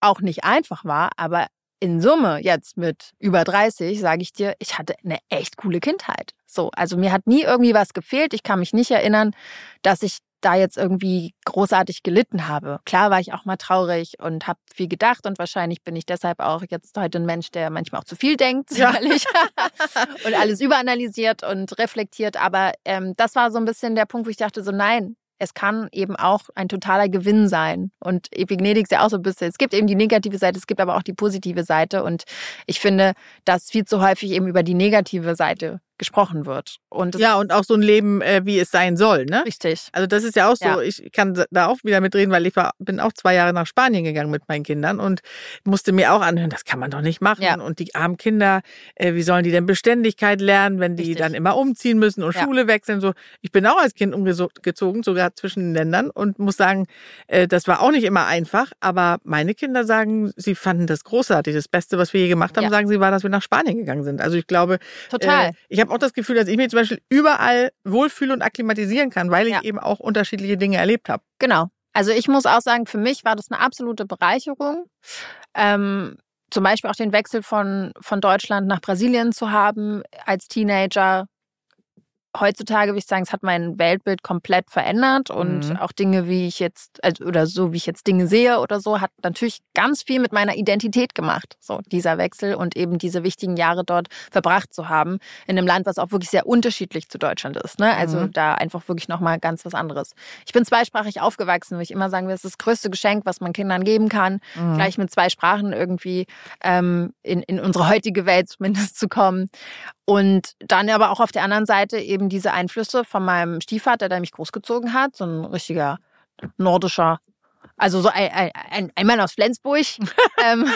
auch 0.00 0.20
nicht 0.20 0.44
einfach 0.44 0.84
war, 0.84 1.10
aber 1.16 1.46
in 1.80 2.00
Summe 2.00 2.38
jetzt 2.42 2.76
mit 2.76 3.12
über 3.18 3.44
30 3.44 4.00
sage 4.00 4.22
ich 4.22 4.32
dir, 4.32 4.54
ich 4.58 4.78
hatte 4.78 4.94
eine 5.04 5.18
echt 5.28 5.56
coole 5.56 5.80
Kindheit. 5.80 6.32
So, 6.46 6.70
also 6.74 6.96
mir 6.96 7.12
hat 7.12 7.26
nie 7.26 7.42
irgendwie 7.42 7.74
was 7.74 7.92
gefehlt. 7.92 8.32
Ich 8.34 8.42
kann 8.42 8.58
mich 8.58 8.72
nicht 8.72 8.90
erinnern, 8.90 9.32
dass 9.82 10.02
ich 10.02 10.18
da 10.40 10.54
jetzt 10.54 10.76
irgendwie 10.76 11.34
großartig 11.44 12.02
gelitten 12.02 12.46
habe. 12.46 12.78
Klar 12.84 13.10
war 13.10 13.20
ich 13.20 13.32
auch 13.32 13.44
mal 13.44 13.56
traurig 13.56 14.14
und 14.20 14.46
habe 14.46 14.58
viel 14.72 14.88
gedacht 14.88 15.26
und 15.26 15.38
wahrscheinlich 15.38 15.82
bin 15.82 15.96
ich 15.96 16.06
deshalb 16.06 16.40
auch 16.40 16.62
jetzt 16.68 16.96
heute 16.96 17.18
ein 17.18 17.26
Mensch, 17.26 17.50
der 17.50 17.70
manchmal 17.70 18.00
auch 18.00 18.04
zu 18.04 18.16
viel 18.16 18.36
denkt, 18.36 18.70
sicherlich 18.70 19.24
ja. 19.24 20.04
und 20.24 20.34
alles 20.34 20.60
überanalysiert 20.60 21.42
und 21.42 21.78
reflektiert. 21.78 22.40
Aber 22.40 22.72
ähm, 22.84 23.14
das 23.16 23.34
war 23.34 23.50
so 23.50 23.58
ein 23.58 23.64
bisschen 23.64 23.94
der 23.94 24.06
Punkt, 24.06 24.26
wo 24.26 24.30
ich 24.30 24.36
dachte 24.36 24.62
so, 24.62 24.72
nein, 24.72 25.16
es 25.38 25.54
kann 25.54 25.88
eben 25.92 26.16
auch 26.16 26.42
ein 26.54 26.68
totaler 26.68 27.08
Gewinn 27.08 27.48
sein. 27.48 27.90
Und 28.00 28.28
Epigenetik 28.32 28.84
ist 28.84 28.92
ja 28.92 29.04
auch 29.04 29.10
so 29.10 29.16
ein 29.16 29.22
bisschen, 29.22 29.48
es 29.48 29.58
gibt 29.58 29.74
eben 29.74 29.86
die 29.86 29.94
negative 29.94 30.38
Seite, 30.38 30.58
es 30.58 30.66
gibt 30.66 30.80
aber 30.80 30.96
auch 30.96 31.02
die 31.02 31.12
positive 31.12 31.64
Seite. 31.64 32.02
Und 32.02 32.24
ich 32.66 32.80
finde, 32.80 33.12
dass 33.44 33.70
viel 33.70 33.84
zu 33.84 34.00
häufig 34.00 34.30
eben 34.32 34.46
über 34.46 34.62
die 34.62 34.74
negative 34.74 35.34
Seite 35.36 35.80
gesprochen 35.98 36.46
wird. 36.46 36.76
Und 36.88 37.16
ja, 37.16 37.36
und 37.36 37.52
auch 37.52 37.64
so 37.64 37.74
ein 37.74 37.82
Leben, 37.82 38.22
äh, 38.22 38.42
wie 38.44 38.58
es 38.58 38.70
sein 38.70 38.96
soll, 38.96 39.26
ne? 39.26 39.44
Richtig. 39.44 39.88
Also 39.92 40.06
das 40.06 40.24
ist 40.24 40.36
ja 40.36 40.50
auch 40.50 40.56
so, 40.56 40.64
ja. 40.64 40.80
ich 40.80 41.10
kann 41.12 41.42
da 41.50 41.66
auch 41.66 41.78
wieder 41.82 42.00
mitreden, 42.00 42.32
weil 42.32 42.46
ich 42.46 42.56
war, 42.56 42.72
bin 42.78 43.00
auch 43.00 43.12
zwei 43.12 43.34
Jahre 43.34 43.52
nach 43.52 43.66
Spanien 43.66 44.04
gegangen 44.04 44.30
mit 44.30 44.48
meinen 44.48 44.62
Kindern 44.62 45.00
und 45.00 45.20
musste 45.64 45.92
mir 45.92 46.12
auch 46.12 46.20
anhören, 46.20 46.50
das 46.50 46.64
kann 46.64 46.78
man 46.78 46.90
doch 46.90 47.00
nicht 47.00 47.20
machen. 47.20 47.42
Ja. 47.42 47.60
Und 47.60 47.78
die 47.78 47.94
armen 47.94 48.16
Kinder, 48.16 48.62
äh, 48.94 49.14
wie 49.14 49.22
sollen 49.22 49.44
die 49.44 49.50
denn 49.50 49.66
Beständigkeit 49.66 50.40
lernen, 50.40 50.80
wenn 50.80 50.96
die 50.96 51.02
Richtig. 51.02 51.18
dann 51.18 51.34
immer 51.34 51.56
umziehen 51.56 51.98
müssen 51.98 52.22
und 52.22 52.34
ja. 52.34 52.42
Schule 52.42 52.66
wechseln? 52.66 53.00
So, 53.00 53.12
ich 53.40 53.52
bin 53.52 53.66
auch 53.66 53.78
als 53.78 53.94
Kind 53.94 54.14
umgezogen, 54.14 55.02
sogar 55.02 55.34
zwischen 55.34 55.60
den 55.60 55.74
Ländern 55.74 56.10
und 56.10 56.38
muss 56.38 56.56
sagen, 56.56 56.86
äh, 57.26 57.48
das 57.48 57.66
war 57.66 57.80
auch 57.80 57.90
nicht 57.90 58.04
immer 58.04 58.26
einfach, 58.26 58.72
aber 58.80 59.18
meine 59.24 59.54
Kinder 59.54 59.84
sagen, 59.84 60.32
sie 60.36 60.54
fanden 60.54 60.86
das 60.86 61.04
großartig. 61.04 61.54
Das 61.54 61.68
Beste, 61.68 61.98
was 61.98 62.12
wir 62.12 62.20
je 62.20 62.28
gemacht 62.28 62.56
haben, 62.56 62.70
sagen 62.70 62.88
sie, 62.88 63.00
war, 63.00 63.10
dass 63.10 63.22
wir 63.22 63.30
nach 63.30 63.42
Spanien 63.42 63.78
gegangen 63.78 64.04
sind. 64.04 64.20
Also 64.20 64.36
ich 64.36 64.46
glaube, 64.46 64.78
Total. 65.10 65.50
Äh, 65.50 65.52
ich 65.68 65.80
habe 65.80 65.85
auch 65.90 65.98
das 65.98 66.12
Gefühl, 66.12 66.36
dass 66.36 66.48
ich 66.48 66.56
mich 66.56 66.70
zum 66.70 66.80
Beispiel 66.80 67.00
überall 67.08 67.70
wohlfühle 67.84 68.32
und 68.32 68.42
akklimatisieren 68.42 69.10
kann, 69.10 69.30
weil 69.30 69.46
ich 69.46 69.54
ja. 69.54 69.62
eben 69.62 69.78
auch 69.78 69.98
unterschiedliche 69.98 70.56
Dinge 70.56 70.78
erlebt 70.78 71.08
habe. 71.08 71.22
Genau. 71.38 71.68
Also 71.92 72.12
ich 72.12 72.28
muss 72.28 72.46
auch 72.46 72.60
sagen, 72.60 72.86
für 72.86 72.98
mich 72.98 73.24
war 73.24 73.36
das 73.36 73.50
eine 73.50 73.60
absolute 73.60 74.04
Bereicherung. 74.04 74.86
Ähm, 75.54 76.18
zum 76.50 76.62
Beispiel 76.62 76.90
auch 76.90 76.96
den 76.96 77.12
Wechsel 77.12 77.42
von, 77.42 77.92
von 78.00 78.20
Deutschland 78.20 78.66
nach 78.66 78.80
Brasilien 78.80 79.32
zu 79.32 79.50
haben 79.50 80.02
als 80.24 80.46
Teenager, 80.46 81.26
heutzutage 82.40 82.92
würde 82.92 82.98
ich 82.98 83.06
sagen, 83.06 83.22
es 83.22 83.32
hat 83.32 83.42
mein 83.42 83.78
Weltbild 83.78 84.22
komplett 84.22 84.70
verändert 84.70 85.30
und 85.30 85.70
mhm. 85.70 85.76
auch 85.76 85.92
Dinge, 85.92 86.28
wie 86.28 86.46
ich 86.46 86.58
jetzt, 86.58 87.02
also, 87.04 87.24
oder 87.24 87.46
so, 87.46 87.72
wie 87.72 87.76
ich 87.76 87.86
jetzt 87.86 88.06
Dinge 88.06 88.26
sehe 88.26 88.60
oder 88.60 88.80
so, 88.80 89.00
hat 89.00 89.10
natürlich 89.22 89.60
ganz 89.74 90.02
viel 90.02 90.20
mit 90.20 90.32
meiner 90.32 90.56
Identität 90.56 91.14
gemacht. 91.14 91.56
So, 91.60 91.80
dieser 91.86 92.18
Wechsel 92.18 92.54
und 92.54 92.76
eben 92.76 92.98
diese 92.98 93.22
wichtigen 93.22 93.56
Jahre 93.56 93.84
dort 93.84 94.08
verbracht 94.30 94.74
zu 94.74 94.88
haben 94.88 95.18
in 95.46 95.58
einem 95.58 95.66
Land, 95.66 95.86
was 95.86 95.98
auch 95.98 96.12
wirklich 96.12 96.30
sehr 96.30 96.46
unterschiedlich 96.46 97.08
zu 97.08 97.18
Deutschland 97.18 97.56
ist. 97.56 97.78
Ne? 97.78 97.94
Also 97.94 98.20
mhm. 98.20 98.32
da 98.32 98.54
einfach 98.54 98.88
wirklich 98.88 99.08
nochmal 99.08 99.38
ganz 99.38 99.64
was 99.64 99.74
anderes. 99.74 100.12
Ich 100.46 100.52
bin 100.52 100.64
zweisprachig 100.64 101.20
aufgewachsen, 101.20 101.78
wo 101.78 101.80
ich 101.80 101.90
immer 101.90 102.10
sagen 102.10 102.28
das 102.28 102.44
ist 102.44 102.44
das 102.44 102.58
größte 102.58 102.90
Geschenk, 102.90 103.24
was 103.26 103.40
man 103.40 103.52
Kindern 103.52 103.84
geben 103.84 104.08
kann, 104.08 104.40
mhm. 104.54 104.74
gleich 104.74 104.98
mit 104.98 105.10
zwei 105.10 105.28
Sprachen 105.28 105.72
irgendwie 105.72 106.26
ähm, 106.62 107.12
in, 107.22 107.42
in 107.42 107.60
unsere 107.60 107.88
heutige 107.88 108.26
Welt 108.26 108.48
zumindest 108.48 108.98
zu 108.98 109.08
kommen. 109.08 109.48
Und 110.06 110.54
dann 110.60 110.88
aber 110.88 111.10
auch 111.10 111.18
auf 111.18 111.32
der 111.32 111.42
anderen 111.42 111.66
Seite 111.66 111.98
eben 111.98 112.28
diese 112.28 112.52
Einflüsse 112.52 113.04
von 113.04 113.24
meinem 113.24 113.60
Stiefvater, 113.60 114.08
der 114.08 114.20
mich 114.20 114.30
großgezogen 114.30 114.92
hat, 114.92 115.16
so 115.16 115.24
ein 115.24 115.44
richtiger 115.46 115.98
nordischer, 116.56 117.18
also 117.76 118.00
so 118.00 118.08
ein, 118.08 118.52
ein, 118.70 118.92
ein 118.94 119.06
Mann 119.06 119.20
aus 119.20 119.32
Flensburg. 119.32 119.84
ähm, 120.44 120.66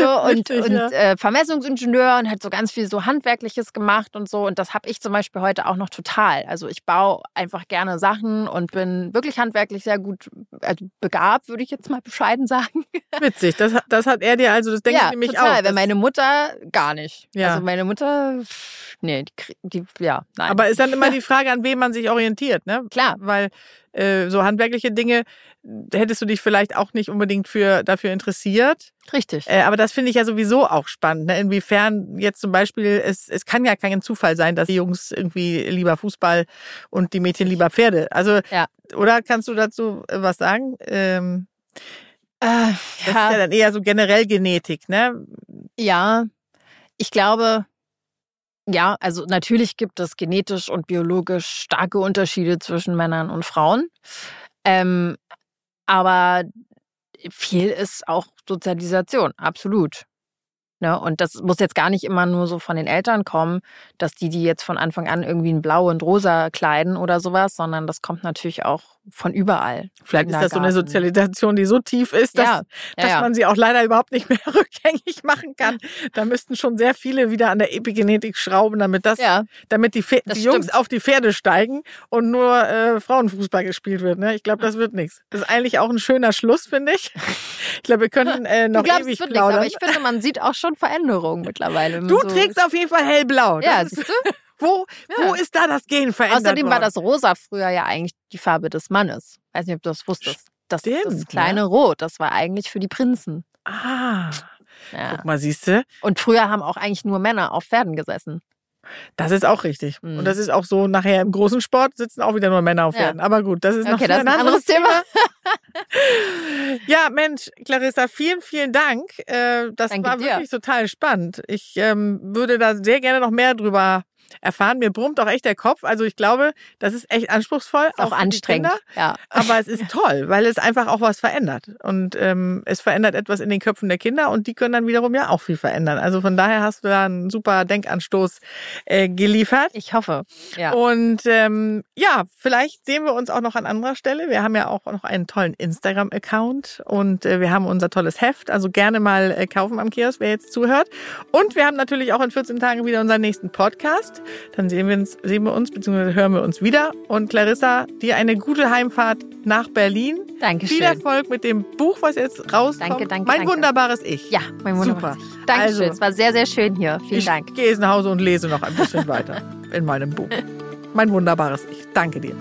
so, 0.00 0.20
und 0.22 0.50
Richtig, 0.50 0.64
und 0.64 0.72
ja. 0.72 0.88
äh, 0.88 1.16
Vermessungsingenieur 1.16 2.18
und 2.18 2.30
hat 2.30 2.42
so 2.42 2.50
ganz 2.50 2.72
viel 2.72 2.88
so 2.88 3.06
Handwerkliches 3.06 3.72
gemacht 3.72 4.16
und 4.16 4.28
so. 4.28 4.46
Und 4.46 4.58
das 4.58 4.74
habe 4.74 4.88
ich 4.88 5.00
zum 5.00 5.12
Beispiel 5.12 5.42
heute 5.42 5.66
auch 5.66 5.76
noch 5.76 5.90
total. 5.90 6.44
Also 6.44 6.68
ich 6.68 6.84
baue 6.84 7.22
einfach 7.34 7.68
gerne 7.68 7.98
Sachen 7.98 8.48
und 8.48 8.72
bin 8.72 9.12
wirklich 9.14 9.38
handwerklich 9.38 9.84
sehr 9.84 9.98
gut 9.98 10.28
also 10.60 10.86
begabt, 11.00 11.48
würde 11.48 11.62
ich 11.62 11.70
jetzt 11.70 11.90
mal 11.90 12.00
bescheiden 12.00 12.46
sagen. 12.46 12.84
Witzig, 13.20 13.56
das, 13.56 13.72
das 13.88 14.06
hat 14.06 14.22
er 14.22 14.36
dir 14.36 14.52
also, 14.52 14.70
das 14.70 14.82
denke 14.82 15.00
ja, 15.00 15.06
ich 15.06 15.10
nämlich 15.12 15.30
total, 15.30 15.52
auch. 15.52 15.56
Ja, 15.58 15.64
weil 15.64 15.72
meine 15.72 15.94
Mutter 15.94 16.54
gar 16.72 16.94
nicht. 16.94 17.28
Ja. 17.34 17.54
Also 17.54 17.64
meine 17.64 17.84
Mutter, 17.84 18.40
nee, 19.00 19.24
die, 19.24 19.54
die, 19.62 20.04
ja, 20.04 20.24
nein. 20.36 20.50
Aber 20.50 20.68
ist 20.68 20.80
dann 20.80 20.92
immer 20.92 21.10
die 21.16 21.20
Frage, 21.20 21.50
an 21.50 21.62
wem 21.62 21.78
man 21.78 21.92
sich 21.92 22.10
orientiert, 22.10 22.66
ne? 22.66 22.84
Klar. 22.90 23.16
Weil 23.18 23.50
äh, 23.96 24.28
so 24.28 24.42
handwerkliche 24.42 24.92
Dinge 24.92 25.22
hättest 25.92 26.22
du 26.22 26.26
dich 26.26 26.40
vielleicht 26.40 26.76
auch 26.76 26.92
nicht 26.92 27.08
unbedingt 27.08 27.48
für 27.48 27.82
dafür 27.82 28.12
interessiert. 28.12 28.92
Richtig. 29.12 29.46
Äh, 29.48 29.62
aber 29.62 29.76
das 29.76 29.92
finde 29.92 30.10
ich 30.10 30.16
ja 30.16 30.24
sowieso 30.24 30.66
auch 30.66 30.88
spannend. 30.88 31.26
Ne? 31.26 31.40
Inwiefern 31.40 32.18
jetzt 32.18 32.40
zum 32.40 32.52
Beispiel, 32.52 33.02
es, 33.04 33.28
es 33.28 33.44
kann 33.44 33.64
ja 33.64 33.76
kein 33.76 34.02
Zufall 34.02 34.36
sein, 34.36 34.54
dass 34.54 34.66
die 34.66 34.76
Jungs 34.76 35.10
irgendwie 35.10 35.64
lieber 35.64 35.96
Fußball 35.96 36.44
und 36.90 37.12
die 37.12 37.20
Mädchen 37.20 37.48
lieber 37.48 37.70
Pferde. 37.70 38.10
Also, 38.12 38.40
ja. 38.50 38.66
oder 38.94 39.22
kannst 39.22 39.48
du 39.48 39.54
dazu 39.54 40.02
äh, 40.08 40.20
was 40.20 40.36
sagen? 40.36 40.76
Ähm, 40.86 41.46
äh, 42.40 42.46
ja. 42.46 42.76
Das 43.06 43.08
ist 43.08 43.14
ja 43.14 43.38
dann 43.38 43.52
eher 43.52 43.72
so 43.72 43.80
generell 43.80 44.26
Genetik, 44.26 44.88
ne? 44.88 45.26
Ja, 45.78 46.24
ich 46.98 47.10
glaube, 47.10 47.66
ja, 48.68 48.96
also 49.00 49.24
natürlich 49.26 49.76
gibt 49.76 50.00
es 50.00 50.16
genetisch 50.16 50.68
und 50.68 50.86
biologisch 50.86 51.46
starke 51.46 51.98
Unterschiede 51.98 52.58
zwischen 52.58 52.96
Männern 52.96 53.30
und 53.30 53.44
Frauen. 53.44 53.88
Ähm, 54.64 55.16
aber 55.86 56.44
viel 57.30 57.68
ist 57.68 58.08
auch 58.08 58.26
Sozialisation, 58.48 59.32
absolut. 59.36 60.04
Ne? 60.80 60.98
Und 60.98 61.20
das 61.20 61.34
muss 61.42 61.58
jetzt 61.58 61.74
gar 61.74 61.90
nicht 61.90 62.04
immer 62.04 62.26
nur 62.26 62.46
so 62.46 62.58
von 62.58 62.76
den 62.76 62.86
Eltern 62.86 63.24
kommen, 63.24 63.60
dass 63.98 64.12
die 64.12 64.28
die 64.28 64.42
jetzt 64.42 64.62
von 64.62 64.76
Anfang 64.78 65.08
an 65.08 65.22
irgendwie 65.22 65.50
in 65.50 65.62
Blau 65.62 65.88
und 65.88 66.02
Rosa 66.02 66.50
kleiden 66.50 66.96
oder 66.96 67.20
sowas, 67.20 67.56
sondern 67.56 67.86
das 67.86 68.02
kommt 68.02 68.24
natürlich 68.24 68.64
auch 68.64 68.95
von 69.10 69.32
überall. 69.32 69.90
Vielleicht 70.04 70.30
ist 70.30 70.40
das 70.40 70.52
so 70.52 70.58
eine 70.58 70.72
Sozialisation, 70.72 71.56
die 71.56 71.64
so 71.64 71.78
tief 71.78 72.12
ist, 72.12 72.38
dass, 72.38 72.44
ja, 72.44 72.62
dass 72.96 73.10
ja. 73.10 73.20
man 73.20 73.34
sie 73.34 73.46
auch 73.46 73.56
leider 73.56 73.84
überhaupt 73.84 74.12
nicht 74.12 74.28
mehr 74.28 74.38
rückgängig 74.46 75.22
machen 75.22 75.54
kann. 75.56 75.78
Da 76.12 76.24
müssten 76.24 76.56
schon 76.56 76.76
sehr 76.76 76.94
viele 76.94 77.30
wieder 77.30 77.50
an 77.50 77.58
der 77.58 77.74
Epigenetik 77.74 78.36
schrauben, 78.36 78.78
damit 78.78 79.06
das, 79.06 79.18
ja, 79.18 79.44
damit 79.68 79.94
die, 79.94 80.04
die 80.34 80.42
Jungs 80.42 80.70
auf 80.70 80.88
die 80.88 81.00
Pferde 81.00 81.32
steigen 81.32 81.82
und 82.08 82.30
nur 82.30 82.62
äh, 82.66 83.00
Frauenfußball 83.00 83.64
gespielt 83.64 84.00
wird. 84.00 84.18
Ne? 84.18 84.34
Ich 84.34 84.42
glaube, 84.42 84.62
das 84.62 84.76
wird 84.76 84.92
nichts. 84.92 85.22
Das 85.30 85.42
ist 85.42 85.50
eigentlich 85.50 85.78
auch 85.78 85.90
ein 85.90 85.98
schöner 85.98 86.32
Schluss, 86.32 86.66
finde 86.66 86.92
ich. 86.92 87.12
Ich 87.76 87.82
glaube, 87.82 88.02
wir 88.02 88.08
können 88.08 88.44
äh, 88.46 88.68
noch 88.68 88.84
glaubst, 88.84 89.02
ewig 89.02 89.18
plaudern. 89.18 89.60
Nix, 89.60 89.76
aber 89.76 89.86
ich 89.86 89.92
finde, 89.94 90.00
man 90.00 90.20
sieht 90.20 90.40
auch 90.40 90.54
schon 90.54 90.76
Veränderungen 90.76 91.42
mittlerweile. 91.42 92.00
Du 92.00 92.20
so 92.20 92.28
trägst 92.28 92.62
auf 92.62 92.72
jeden 92.72 92.88
Fall 92.88 93.04
hellblau. 93.04 93.60
Ja, 93.60 93.82
das 93.82 93.90
siehst 93.90 94.08
du? 94.08 94.30
Wo, 94.58 94.86
ja. 95.08 95.28
wo 95.28 95.34
ist 95.34 95.54
da 95.54 95.66
das 95.66 95.86
Gen 95.86 96.12
verändert 96.12 96.46
Außerdem 96.46 96.64
worden? 96.64 96.72
war 96.72 96.80
das 96.80 96.96
Rosa 96.96 97.34
früher 97.34 97.68
ja 97.68 97.84
eigentlich 97.84 98.12
die 98.32 98.38
Farbe 98.38 98.70
des 98.70 98.90
Mannes. 98.90 99.36
Weiß 99.52 99.66
nicht, 99.66 99.76
ob 99.76 99.82
du 99.82 99.90
das 99.90 100.06
wusstest. 100.08 100.48
Das, 100.68 100.80
Stimmt, 100.80 101.06
das 101.06 101.26
kleine 101.26 101.60
ja. 101.60 101.66
Rot, 101.66 102.02
das 102.02 102.18
war 102.18 102.32
eigentlich 102.32 102.70
für 102.70 102.80
die 102.80 102.88
Prinzen. 102.88 103.44
Ah. 103.64 104.30
Ja. 104.92 105.10
Guck 105.16 105.24
mal, 105.24 105.38
siehst 105.38 105.66
du? 105.66 105.82
Und 106.00 106.18
früher 106.18 106.48
haben 106.48 106.62
auch 106.62 106.76
eigentlich 106.76 107.04
nur 107.04 107.18
Männer 107.18 107.52
auf 107.52 107.64
Pferden 107.64 107.96
gesessen. 107.96 108.40
Das 109.16 109.32
ist 109.32 109.44
auch 109.44 109.64
richtig. 109.64 110.02
Mhm. 110.02 110.18
Und 110.18 110.24
das 110.24 110.38
ist 110.38 110.50
auch 110.50 110.64
so, 110.64 110.86
nachher 110.86 111.20
im 111.20 111.32
großen 111.32 111.60
Sport 111.60 111.96
sitzen 111.96 112.22
auch 112.22 112.34
wieder 112.34 112.50
nur 112.50 112.62
Männer 112.62 112.86
auf 112.86 112.94
Pferden. 112.94 113.18
Ja. 113.18 113.24
Aber 113.24 113.42
gut, 113.42 113.64
das 113.64 113.76
ist 113.76 113.86
noch 113.86 113.94
okay, 113.94 114.06
das 114.06 114.20
ein, 114.20 114.28
ein 114.28 114.40
anderes 114.40 114.64
Thema. 114.64 114.88
ja, 116.86 117.08
Mensch, 117.10 117.50
Clarissa, 117.64 118.08
vielen, 118.08 118.40
vielen 118.40 118.72
Dank. 118.72 119.02
Äh, 119.26 119.72
das 119.74 119.90
Danke 119.90 120.08
war 120.08 120.20
wirklich 120.20 120.50
dir. 120.50 120.60
total 120.60 120.88
spannend. 120.88 121.42
Ich 121.48 121.72
ähm, 121.76 122.20
würde 122.22 122.58
da 122.58 122.76
sehr 122.76 123.00
gerne 123.00 123.20
noch 123.20 123.30
mehr 123.30 123.54
drüber 123.54 124.04
erfahren. 124.40 124.78
Mir 124.78 124.90
brummt 124.90 125.20
auch 125.20 125.28
echt 125.28 125.44
der 125.44 125.54
Kopf. 125.54 125.84
Also 125.84 126.04
ich 126.04 126.16
glaube, 126.16 126.52
das 126.78 126.94
ist 126.94 127.10
echt 127.10 127.30
anspruchsvoll. 127.30 127.86
Ist 127.86 127.98
auch, 127.98 128.12
auch 128.12 128.18
anstrengend. 128.18 128.70
ja. 128.94 129.14
Aber 129.30 129.58
es 129.58 129.68
ist 129.76 129.88
toll, 129.88 130.28
weil 130.28 130.46
es 130.46 130.58
einfach 130.58 130.86
auch 130.88 131.00
was 131.00 131.20
verändert. 131.20 131.70
Und 131.82 132.16
ähm, 132.18 132.62
es 132.66 132.80
verändert 132.80 133.14
etwas 133.14 133.40
in 133.40 133.50
den 133.50 133.60
Köpfen 133.60 133.88
der 133.88 133.98
Kinder 133.98 134.30
und 134.30 134.46
die 134.46 134.54
können 134.54 134.72
dann 134.72 134.86
wiederum 134.86 135.14
ja 135.14 135.28
auch 135.28 135.40
viel 135.40 135.56
verändern. 135.56 135.98
Also 135.98 136.20
von 136.20 136.36
daher 136.36 136.62
hast 136.62 136.84
du 136.84 136.88
da 136.88 137.04
einen 137.04 137.30
super 137.30 137.64
Denkanstoß 137.64 138.40
äh, 138.84 139.08
geliefert. 139.08 139.70
Ich 139.72 139.92
hoffe. 139.92 140.24
Ja. 140.56 140.72
Und 140.72 141.22
ähm, 141.26 141.82
ja, 141.96 142.24
vielleicht 142.36 142.86
sehen 142.86 143.04
wir 143.04 143.14
uns 143.14 143.30
auch 143.30 143.40
noch 143.40 143.54
an 143.54 143.66
anderer 143.66 143.96
Stelle. 143.96 144.28
Wir 144.28 144.42
haben 144.42 144.54
ja 144.54 144.68
auch 144.68 144.84
noch 144.86 145.04
einen 145.04 145.26
tollen 145.26 145.54
Instagram-Account 145.54 146.82
und 146.84 147.24
äh, 147.24 147.40
wir 147.40 147.50
haben 147.50 147.66
unser 147.66 147.90
tolles 147.90 148.20
Heft. 148.20 148.50
Also 148.50 148.70
gerne 148.70 149.00
mal 149.00 149.34
äh, 149.36 149.46
kaufen 149.46 149.78
am 149.78 149.90
Kiosk, 149.90 150.20
wer 150.20 150.30
jetzt 150.30 150.52
zuhört. 150.52 150.88
Und 151.32 151.54
wir 151.54 151.66
haben 151.66 151.76
natürlich 151.76 152.12
auch 152.12 152.20
in 152.20 152.30
14 152.30 152.58
Tagen 152.58 152.84
wieder 152.84 153.00
unseren 153.00 153.20
nächsten 153.20 153.50
Podcast. 153.50 154.15
Bist, 154.16 154.56
dann 154.56 154.68
sehen 154.68 154.88
wir 154.88 154.96
uns, 154.96 155.16
sehen 155.22 155.44
wir 155.44 155.52
uns 155.52 155.70
bzw. 155.70 156.14
hören 156.14 156.32
wir 156.32 156.42
uns 156.42 156.62
wieder. 156.62 156.92
Und 157.08 157.30
Clarissa, 157.30 157.86
dir 158.02 158.16
eine 158.16 158.36
gute 158.36 158.70
Heimfahrt 158.70 159.18
nach 159.44 159.68
Berlin. 159.68 160.18
Dankeschön. 160.40 160.76
Viel 160.76 160.86
Erfolg 160.86 161.30
mit 161.30 161.44
dem 161.44 161.64
Buch, 161.76 161.98
was 162.00 162.16
jetzt 162.16 162.52
rauskommt. 162.52 162.90
Danke, 162.90 163.06
danke. 163.06 163.26
Mein 163.26 163.38
danke. 163.38 163.52
wunderbares 163.52 164.00
Ich. 164.02 164.30
Ja, 164.30 164.40
mein 164.62 164.76
wunderbares 164.76 165.18
Super. 165.18 165.36
Ich. 165.40 165.46
Dankeschön. 165.46 165.82
Also, 165.82 165.84
es 165.84 166.00
war 166.00 166.12
sehr, 166.12 166.32
sehr 166.32 166.46
schön 166.46 166.74
hier. 166.76 166.98
Vielen 167.08 167.18
ich 167.18 167.24
Dank. 167.24 167.54
gehe 167.54 167.66
jetzt 167.66 167.80
nach 167.80 167.94
Hause 167.94 168.10
und 168.10 168.20
lese 168.20 168.48
noch 168.48 168.62
ein 168.62 168.74
bisschen 168.74 169.06
weiter 169.08 169.42
in 169.72 169.84
meinem 169.84 170.10
Buch. 170.10 170.28
Mein 170.94 171.10
wunderbares 171.10 171.64
Ich. 171.70 171.86
Danke 171.92 172.20
dir. 172.20 172.34